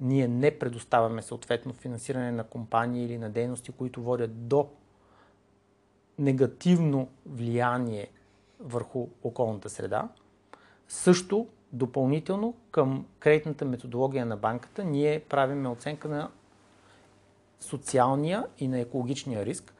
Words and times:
ние 0.00 0.28
не 0.28 0.58
предоставяме 0.58 1.22
съответно 1.22 1.72
финансиране 1.72 2.32
на 2.32 2.44
компании 2.44 3.04
или 3.04 3.18
на 3.18 3.30
дейности, 3.30 3.72
които 3.72 4.02
водят 4.02 4.48
до 4.48 4.68
негативно 6.18 7.08
влияние 7.26 8.08
върху 8.60 9.08
околната 9.22 9.70
среда. 9.70 10.08
Също 10.88 11.46
допълнително 11.72 12.54
към 12.70 13.06
кредитната 13.18 13.64
методология 13.64 14.26
на 14.26 14.36
банката 14.36 14.84
ние 14.84 15.20
правиме 15.20 15.68
оценка 15.68 16.08
на 16.08 16.30
социалния 17.60 18.46
и 18.58 18.68
на 18.68 18.78
екологичния 18.78 19.46
риск. 19.46 19.74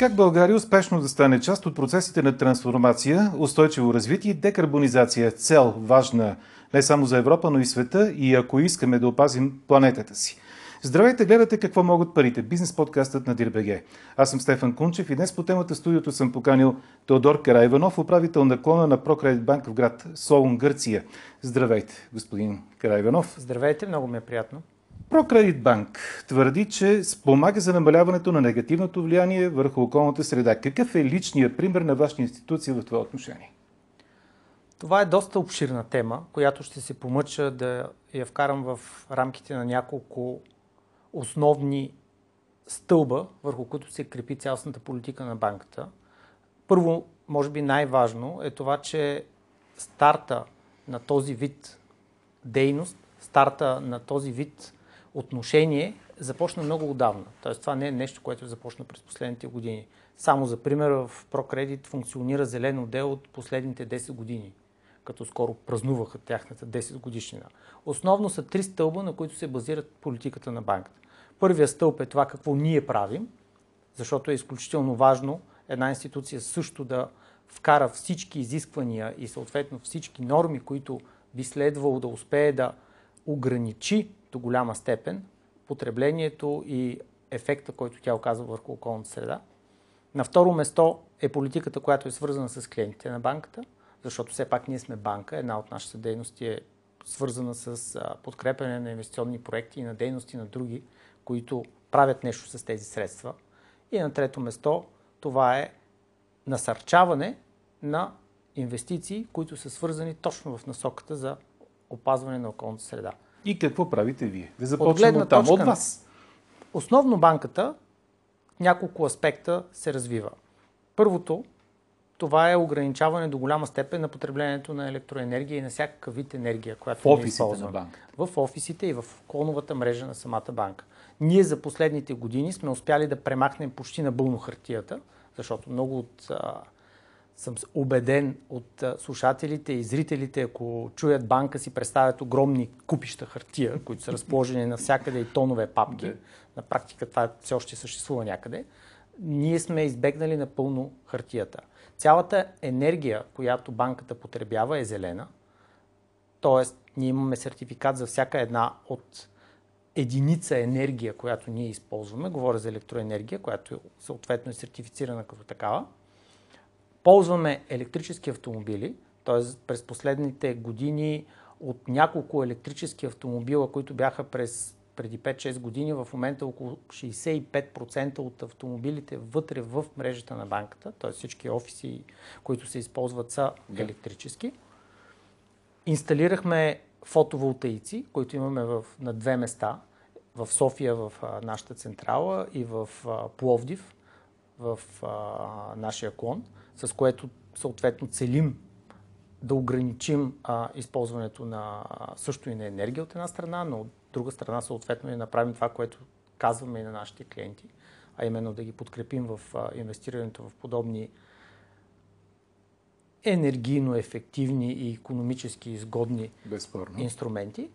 Как 0.00 0.14
България 0.14 0.56
успешно 0.56 1.00
да 1.00 1.08
стане 1.08 1.40
част 1.40 1.66
от 1.66 1.76
процесите 1.76 2.22
на 2.22 2.36
трансформация, 2.36 3.32
устойчиво 3.38 3.94
развитие 3.94 4.30
и 4.30 4.34
декарбонизация 4.34 5.30
цел 5.30 5.74
важна 5.78 6.36
не 6.74 6.82
само 6.82 7.06
за 7.06 7.18
Европа, 7.18 7.50
но 7.50 7.58
и 7.58 7.64
света 7.64 8.12
и 8.16 8.34
ако 8.34 8.60
искаме 8.60 8.98
да 8.98 9.08
опазим 9.08 9.60
планетата 9.68 10.14
си? 10.14 10.38
Здравейте, 10.82 11.24
гледате 11.24 11.56
какво 11.56 11.82
могат 11.82 12.14
парите. 12.14 12.42
Бизнес 12.42 12.76
подкастът 12.76 13.26
на 13.26 13.34
Дирбеге. 13.34 13.84
Аз 14.16 14.30
съм 14.30 14.40
Стефан 14.40 14.74
Кунчев 14.74 15.10
и 15.10 15.16
днес 15.16 15.32
по 15.32 15.42
темата 15.42 15.74
студиото 15.74 16.12
съм 16.12 16.32
поканил 16.32 16.76
Теодор 17.06 17.42
Карайванов, 17.42 17.98
управител 17.98 18.44
на 18.44 18.62
клона 18.62 18.86
на 18.86 19.04
Прокредит 19.04 19.44
банк 19.44 19.66
в 19.66 19.72
град 19.72 20.06
Солун, 20.14 20.58
Гърция. 20.58 21.04
Здравейте, 21.42 22.08
господин 22.12 22.58
Карайванов. 22.78 23.34
Здравейте, 23.38 23.86
много 23.86 24.06
ми 24.06 24.16
е 24.16 24.20
приятно. 24.20 24.62
Прокредит 25.10 25.62
банк 25.62 26.24
твърди, 26.28 26.68
че 26.68 27.04
спомага 27.04 27.60
за 27.60 27.72
намаляването 27.72 28.32
на 28.32 28.40
негативното 28.40 29.02
влияние 29.02 29.48
върху 29.48 29.82
околната 29.82 30.24
среда. 30.24 30.60
Какъв 30.60 30.94
е 30.94 31.04
личният 31.04 31.56
пример 31.56 31.80
на 31.80 31.94
вашата 31.94 32.22
институция 32.22 32.74
в 32.74 32.84
това 32.84 32.98
отношение? 32.98 33.52
Това 34.78 35.00
е 35.00 35.04
доста 35.04 35.38
обширна 35.38 35.84
тема, 35.84 36.24
която 36.32 36.62
ще 36.62 36.80
се 36.80 36.94
помъча 36.94 37.50
да 37.50 37.88
я 38.14 38.26
вкарам 38.26 38.62
в 38.62 38.80
рамките 39.10 39.54
на 39.54 39.64
няколко 39.64 40.40
основни 41.12 41.92
стълба, 42.66 43.26
върху 43.44 43.64
които 43.64 43.92
се 43.92 44.04
крепи 44.04 44.36
цялостната 44.36 44.80
политика 44.80 45.24
на 45.24 45.36
банката. 45.36 45.88
Първо, 46.66 47.06
може 47.28 47.50
би 47.50 47.62
най-важно 47.62 48.40
е 48.42 48.50
това, 48.50 48.76
че 48.76 49.24
старта 49.76 50.44
на 50.88 50.98
този 50.98 51.34
вид 51.34 51.78
дейност, 52.44 52.96
старта 53.20 53.80
на 53.80 53.98
този 53.98 54.32
вид 54.32 54.72
отношение 55.14 55.94
започна 56.18 56.62
много 56.62 56.90
отдавна. 56.90 57.24
Тоест 57.42 57.60
това 57.60 57.74
не 57.74 57.88
е 57.88 57.92
нещо, 57.92 58.22
което 58.22 58.46
започна 58.46 58.84
през 58.84 59.02
последните 59.02 59.46
години. 59.46 59.86
Само 60.16 60.46
за 60.46 60.56
пример 60.56 60.90
в 60.90 61.10
ProCredit 61.32 61.86
функционира 61.86 62.46
зелен 62.46 62.78
отдел 62.78 63.12
от 63.12 63.28
последните 63.28 63.88
10 63.88 64.12
години, 64.12 64.52
като 65.04 65.24
скоро 65.24 65.54
празнуваха 65.54 66.18
тяхната 66.18 66.66
10 66.66 66.96
годишнина. 66.96 67.44
Основно 67.86 68.30
са 68.30 68.42
три 68.42 68.62
стълба, 68.62 69.02
на 69.02 69.12
които 69.12 69.36
се 69.36 69.46
базират 69.46 69.90
политиката 70.00 70.52
на 70.52 70.62
банката. 70.62 71.00
Първия 71.38 71.68
стълб 71.68 72.00
е 72.00 72.06
това 72.06 72.26
какво 72.26 72.54
ние 72.54 72.86
правим, 72.86 73.28
защото 73.94 74.30
е 74.30 74.34
изключително 74.34 74.94
важно 74.94 75.40
една 75.68 75.88
институция 75.88 76.40
също 76.40 76.84
да 76.84 77.08
вкара 77.48 77.88
всички 77.88 78.40
изисквания 78.40 79.14
и 79.18 79.28
съответно 79.28 79.78
всички 79.82 80.22
норми, 80.22 80.60
които 80.60 81.00
би 81.34 81.44
следвало 81.44 82.00
да 82.00 82.08
успее 82.08 82.52
да 82.52 82.72
ограничи 83.26 84.08
до 84.32 84.38
голяма 84.38 84.74
степен 84.74 85.24
потреблението 85.66 86.62
и 86.66 87.00
ефекта, 87.30 87.72
който 87.72 88.02
тя 88.02 88.14
оказва 88.14 88.44
върху 88.44 88.72
околната 88.72 89.10
среда. 89.10 89.40
На 90.14 90.24
второ 90.24 90.52
место 90.52 90.98
е 91.20 91.28
политиката, 91.28 91.80
която 91.80 92.08
е 92.08 92.10
свързана 92.10 92.48
с 92.48 92.70
клиентите 92.70 93.10
на 93.10 93.20
банката, 93.20 93.64
защото 94.02 94.32
все 94.32 94.44
пак 94.44 94.68
ние 94.68 94.78
сме 94.78 94.96
банка. 94.96 95.36
Една 95.36 95.58
от 95.58 95.70
нашите 95.70 95.98
дейности 95.98 96.46
е 96.46 96.60
свързана 97.04 97.54
с 97.54 98.00
подкрепяне 98.22 98.80
на 98.80 98.90
инвестиционни 98.90 99.42
проекти 99.42 99.80
и 99.80 99.82
на 99.82 99.94
дейности 99.94 100.36
на 100.36 100.46
други, 100.46 100.82
които 101.24 101.64
правят 101.90 102.24
нещо 102.24 102.58
с 102.58 102.64
тези 102.64 102.84
средства. 102.84 103.34
И 103.92 103.98
на 103.98 104.12
трето 104.12 104.40
место 104.40 104.84
това 105.20 105.58
е 105.58 105.72
насърчаване 106.46 107.38
на 107.82 108.12
инвестиции, 108.56 109.26
които 109.32 109.56
са 109.56 109.70
свързани 109.70 110.14
точно 110.14 110.58
в 110.58 110.66
насоката 110.66 111.16
за 111.16 111.36
опазване 111.90 112.38
на 112.38 112.48
околната 112.48 112.84
среда. 112.84 113.12
И 113.44 113.58
какво 113.58 113.90
правите 113.90 114.26
вие? 114.26 114.52
Да 114.58 114.66
започнем 114.66 115.16
от, 115.16 115.22
от 115.22 115.28
там, 115.28 115.48
от 115.48 115.60
вас. 115.60 116.06
Основно 116.74 117.16
банката 117.16 117.74
няколко 118.60 119.04
аспекта 119.04 119.62
се 119.72 119.94
развива. 119.94 120.30
Първото, 120.96 121.44
това 122.18 122.50
е 122.50 122.56
ограничаване 122.56 123.28
до 123.28 123.38
голяма 123.38 123.66
степен 123.66 124.00
на 124.00 124.08
потреблението 124.08 124.74
на 124.74 124.88
електроенергия 124.88 125.58
и 125.58 125.62
на 125.62 125.70
всякакъв 125.70 126.14
вид 126.14 126.34
енергия, 126.34 126.76
която 126.76 127.02
в 127.02 127.06
офисите 127.06 127.56
на 127.58 127.70
банка. 127.70 128.00
В 128.18 128.28
офисите 128.36 128.86
и 128.86 128.92
в 128.92 129.04
клоновата 129.26 129.74
мрежа 129.74 130.06
на 130.06 130.14
самата 130.14 130.52
банка. 130.52 130.84
Ние 131.20 131.42
за 131.42 131.62
последните 131.62 132.14
години 132.14 132.52
сме 132.52 132.70
успяли 132.70 133.06
да 133.06 133.16
премахнем 133.16 133.70
почти 133.70 134.02
напълно 134.02 134.38
хартията, 134.38 135.00
защото 135.36 135.70
много 135.70 135.98
от 135.98 136.30
съм 137.40 137.54
убеден 137.74 138.36
от 138.48 138.84
слушателите 138.98 139.72
и 139.72 139.84
зрителите, 139.84 140.42
ако 140.42 140.90
чуят 140.96 141.28
банка 141.28 141.58
си, 141.58 141.74
представят 141.74 142.20
огромни 142.20 142.70
купища 142.86 143.26
хартия, 143.26 143.84
които 143.84 144.02
са 144.02 144.12
разположени 144.12 144.66
навсякъде 144.66 145.18
и 145.18 145.24
тонове 145.24 145.66
папки. 145.66 146.12
На 146.56 146.62
практика 146.62 147.06
това 147.06 147.32
все 147.40 147.54
още 147.54 147.76
съществува 147.76 148.24
някъде. 148.24 148.64
Ние 149.18 149.58
сме 149.58 149.82
избегнали 149.82 150.36
напълно 150.36 150.92
хартията. 151.06 151.60
Цялата 151.96 152.46
енергия, 152.62 153.24
която 153.34 153.72
банката 153.72 154.14
потребява 154.14 154.78
е 154.78 154.84
зелена. 154.84 155.26
Тоест, 156.40 156.76
ние 156.96 157.08
имаме 157.08 157.36
сертификат 157.36 157.96
за 157.96 158.06
всяка 158.06 158.40
една 158.40 158.74
от 158.88 159.28
единица 159.94 160.58
енергия, 160.58 161.16
която 161.16 161.50
ние 161.50 161.68
използваме. 161.68 162.28
Говоря 162.28 162.58
за 162.58 162.68
електроенергия, 162.68 163.38
която 163.38 163.80
съответно 163.98 164.50
е 164.50 164.54
сертифицирана 164.54 165.24
като 165.24 165.44
такава 165.44 165.86
Ползваме 167.04 167.62
електрически 167.68 168.30
автомобили, 168.30 168.94
т.е. 169.24 169.56
през 169.66 169.82
последните 169.82 170.54
години 170.54 171.26
от 171.60 171.88
няколко 171.88 172.44
електрически 172.44 173.06
автомобила, 173.06 173.72
които 173.72 173.94
бяха 173.94 174.24
през 174.24 174.76
преди 174.96 175.18
5-6 175.18 175.58
години, 175.58 175.92
в 175.92 176.08
момента 176.12 176.46
около 176.46 176.78
65% 176.88 178.18
от 178.18 178.42
автомобилите 178.42 179.16
вътре 179.16 179.60
в 179.60 179.84
мрежата 179.96 180.34
на 180.34 180.46
банката, 180.46 180.92
т.е. 180.92 181.10
всички 181.12 181.50
офиси, 181.50 182.04
които 182.44 182.66
се 182.66 182.78
използват 182.78 183.30
са 183.30 183.52
електрически. 183.76 184.52
Инсталирахме 185.86 186.80
фотоволтаици, 187.04 188.04
които 188.12 188.36
имаме 188.36 188.64
в, 188.64 188.84
на 189.00 189.12
две 189.12 189.36
места, 189.36 189.80
в 190.36 190.46
София 190.46 190.94
в 190.94 191.12
а, 191.22 191.40
нашата 191.42 191.74
централа 191.74 192.46
и 192.52 192.64
в 192.64 192.88
а, 193.06 193.28
Пловдив 193.28 193.94
в 194.60 194.78
а, 195.02 195.76
нашия 195.76 196.10
клон 196.10 196.44
с 196.86 196.92
което 196.92 197.28
съответно 197.54 198.08
целим 198.08 198.58
да 199.42 199.54
ограничим 199.54 200.34
а, 200.44 200.68
използването 200.74 201.44
на 201.44 201.84
също 202.16 202.50
и 202.50 202.54
на 202.54 202.64
енергия 202.64 203.04
от 203.04 203.10
една 203.10 203.28
страна, 203.28 203.64
но 203.64 203.80
от 203.80 203.88
друга 204.12 204.30
страна 204.30 204.60
съответно 204.60 205.12
и 205.12 205.16
направим 205.16 205.54
това, 205.54 205.68
което 205.68 205.98
казваме 206.38 206.80
и 206.80 206.82
на 206.82 206.92
нашите 206.92 207.24
клиенти, 207.24 207.68
а 208.16 208.26
именно 208.26 208.52
да 208.52 208.64
ги 208.64 208.72
подкрепим 208.72 209.26
в 209.26 209.40
а, 209.54 209.70
инвестирането 209.74 210.42
в 210.42 210.52
подобни 210.54 211.08
енергийно 213.24 213.94
ефективни 213.94 214.72
и 214.72 214.92
економически 214.92 215.70
изгодни 215.70 216.30
Безспорно. 216.46 216.98
инструменти. 216.98 217.70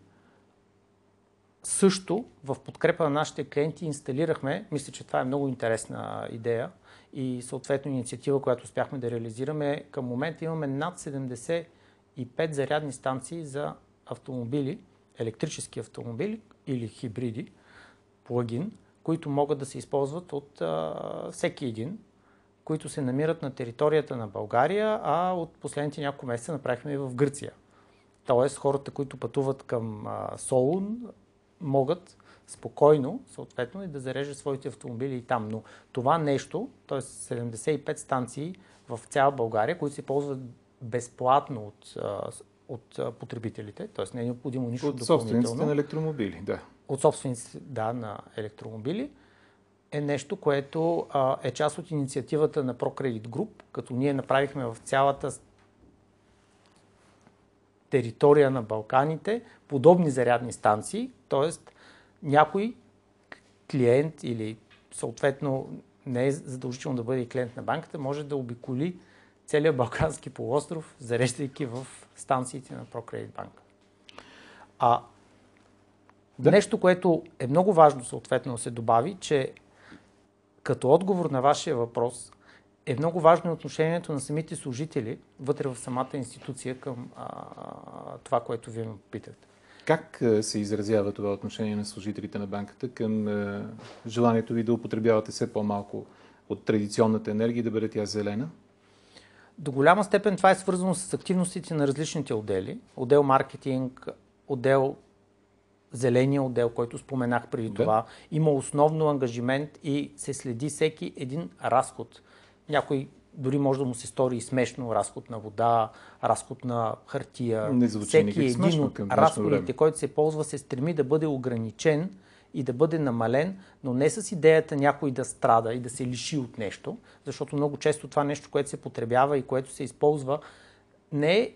Също 1.66 2.26
в 2.44 2.56
подкрепа 2.60 3.04
на 3.04 3.10
нашите 3.10 3.44
клиенти 3.44 3.86
инсталирахме, 3.86 4.66
мисля, 4.72 4.94
че 4.94 5.04
това 5.04 5.20
е 5.20 5.24
много 5.24 5.48
интересна 5.48 6.28
идея, 6.32 6.72
и 7.14 7.42
съответно 7.42 7.92
инициатива, 7.92 8.42
която 8.42 8.64
успяхме 8.64 8.98
да 8.98 9.12
реализираме. 9.12 9.84
Към 9.92 10.06
момента 10.06 10.46
имаме 10.46 10.68
над 10.68 11.00
75 11.00 11.66
зарядни 12.52 12.92
станции 12.92 13.46
за 13.46 13.74
автомобили, 14.06 14.80
електрически 15.18 15.80
автомобили 15.80 16.42
или 16.68 16.88
хибриди, 16.88 17.52
плагин, 18.24 18.72
които 19.04 19.30
могат 19.30 19.58
да 19.58 19.66
се 19.66 19.78
използват 19.78 20.34
от 20.34 20.62
а, 20.62 20.94
всеки 21.32 21.66
един, 21.66 22.00
които 22.64 22.90
се 22.90 23.02
намират 23.02 23.42
на 23.42 23.52
територията 23.52 24.16
на 24.16 24.28
България, 24.28 25.00
а 25.04 25.34
от 25.34 25.54
последните 25.54 26.02
няколко 26.02 26.26
месеца 26.26 26.52
направихме 26.52 26.94
и 26.94 26.98
в 26.98 27.16
Гърция. 27.16 27.52
Тоест 28.26 28.58
хората, 28.58 28.92
които 28.92 29.18
пътуват 29.18 29.64
към 29.64 30.08
а, 30.08 30.38
Солун, 30.38 30.98
могат 31.66 32.18
спокойно, 32.48 33.24
съответно, 33.28 33.84
и 33.84 33.88
да 33.88 34.00
зарежда 34.00 34.36
своите 34.36 34.68
автомобили 34.68 35.16
и 35.16 35.22
там. 35.22 35.50
Но 35.50 35.64
това 35.92 36.18
нещо, 36.18 36.70
т.е. 36.88 37.02
75 37.02 37.96
станции 37.96 38.56
в 38.90 39.00
цяла 39.10 39.32
България, 39.32 39.78
които 39.78 39.96
се 39.96 40.02
ползват 40.02 40.40
безплатно 40.82 41.66
от, 41.68 41.96
от 42.68 43.00
потребителите, 43.20 43.88
т.е. 43.88 44.06
не 44.14 44.22
е 44.22 44.26
необходимо 44.26 44.70
нищо 44.70 44.88
от 44.88 44.96
допълнително. 44.96 45.40
От 45.40 45.48
собствениците 45.48 45.66
на 45.66 45.72
електромобили, 45.72 46.42
да. 46.44 46.60
От 46.88 47.02
собствениците, 47.02 47.60
да, 47.60 47.94
на 47.94 48.20
електромобили 48.38 49.12
е 49.92 50.02
нещо, 50.02 50.36
което 50.36 51.08
а, 51.10 51.38
е 51.44 51.52
част 51.52 51.78
от 51.78 51.92
инициативата 51.92 52.64
на 52.64 52.76
ProCredit 52.76 53.28
Group, 53.28 53.50
като 53.72 53.94
ние 53.94 54.14
направихме 54.14 54.66
в 54.66 54.78
цялата 54.84 55.32
територия 57.90 58.52
на 58.52 58.62
Балканите 58.62 59.42
подобни 59.68 60.10
зарядни 60.10 60.52
станции, 60.52 61.12
т.е. 61.30 61.50
някой 62.24 62.76
клиент 63.72 64.24
или 64.24 64.58
съответно 64.92 65.70
не 66.06 66.28
е 66.28 66.32
задължително 66.32 66.98
да 66.98 67.04
бъде 67.04 67.22
и 67.22 67.30
клиент 67.30 67.56
на 67.56 67.64
банката, 67.64 68.00
може 68.00 68.24
да 68.24 68.36
обиколи 68.36 68.98
целият 69.46 69.78
Балкански 69.78 70.30
полуостров, 70.30 70.96
зареждайки 71.00 71.66
в 71.66 71.88
станциите 72.16 72.76
на 72.76 72.86
ProCredit 72.86 73.30
Bank. 73.30 73.50
А 74.80 75.02
да. 76.40 76.52
нещо, 76.52 76.80
което 76.80 77.24
е 77.40 77.48
много 77.48 77.74
важно 77.74 78.04
съответно 78.06 78.52
да 78.52 78.58
се 78.58 78.72
добави, 78.72 79.18
че 79.20 79.54
като 80.64 80.92
отговор 80.92 81.30
на 81.30 81.42
вашия 81.42 81.76
въпрос 81.76 82.32
е 82.86 82.96
много 82.96 83.20
важно 83.20 83.52
отношението 83.52 84.14
на 84.14 84.20
самите 84.20 84.56
служители 84.56 85.20
вътре 85.40 85.70
в 85.70 85.76
самата 85.76 86.10
институция 86.14 86.80
към 86.80 87.12
а, 87.16 87.28
това, 88.24 88.40
което 88.40 88.72
вие 88.72 88.84
ме 88.84 88.94
питате. 89.12 89.48
Как 89.86 90.24
се 90.42 90.60
изразява 90.60 91.12
това 91.12 91.34
отношение 91.34 91.76
на 91.76 91.86
служителите 91.86 92.40
на 92.40 92.48
банката 92.48 92.90
към 92.90 93.28
е, 93.28 93.66
желанието 94.08 94.54
ви 94.54 94.64
да 94.64 94.74
употребявате 94.74 95.32
все 95.32 95.54
по-малко 95.54 96.06
от 96.50 96.66
традиционната 96.66 97.32
енергия 97.32 97.60
и 97.60 97.64
да 97.64 97.72
бъде 97.72 97.90
тя 97.90 98.06
зелена? 98.06 98.50
До 99.58 99.72
голяма 99.72 100.04
степен 100.04 100.38
това 100.38 100.52
е 100.52 100.56
свързано 100.56 100.96
с 100.96 101.14
активностите 101.14 101.74
на 101.74 101.88
различните 101.88 102.34
отдели. 102.34 102.80
Отдел 102.96 103.24
маркетинг, 103.24 104.08
отдел 104.48 104.96
зеления 105.92 106.44
отдел, 106.44 106.70
който 106.70 106.98
споменах 106.98 107.48
преди 107.48 107.70
да. 107.70 107.74
това. 107.74 108.06
Има 108.32 108.52
основно 108.52 109.10
ангажимент 109.10 109.80
и 109.84 110.12
се 110.18 110.34
следи 110.34 110.70
всеки 110.70 111.14
един 111.18 111.50
разход. 111.64 112.22
Някой 112.70 113.08
дори 113.38 113.58
може 113.58 113.80
да 113.80 113.86
му 113.86 113.94
се 113.94 114.08
стори 114.08 114.38
и 114.38 114.42
смешно 114.42 114.96
разход 114.96 115.30
на 115.30 115.40
вода, 115.40 115.90
разход 116.24 116.66
на 116.66 116.96
хартия. 117.08 117.74
Не 117.74 117.88
Всеки 117.88 118.44
един 118.44 118.84
от 118.84 119.00
разходите, 119.00 119.74
който 119.74 119.98
се 119.98 120.08
ползва, 120.08 120.44
се 120.44 120.58
стреми 120.58 120.94
да 120.94 121.04
бъде 121.04 121.28
ограничен 121.28 122.10
и 122.54 122.64
да 122.64 122.74
бъде 122.74 123.00
намален, 123.00 123.58
но 123.84 123.94
не 123.94 124.10
с 124.10 124.32
идеята 124.32 124.76
някой 124.76 125.12
да 125.12 125.26
страда 125.26 125.74
и 125.74 125.80
да 125.80 125.90
се 125.90 126.06
лиши 126.06 126.38
от 126.38 126.58
нещо, 126.58 126.98
защото 127.26 127.56
много 127.56 127.78
често 127.78 128.08
това 128.08 128.24
нещо, 128.24 128.50
което 128.52 128.70
се 128.70 128.82
потребява 128.82 129.38
и 129.38 129.42
което 129.42 129.72
се 129.72 129.84
използва, 129.84 130.40
не 131.12 131.40
е 131.40 131.52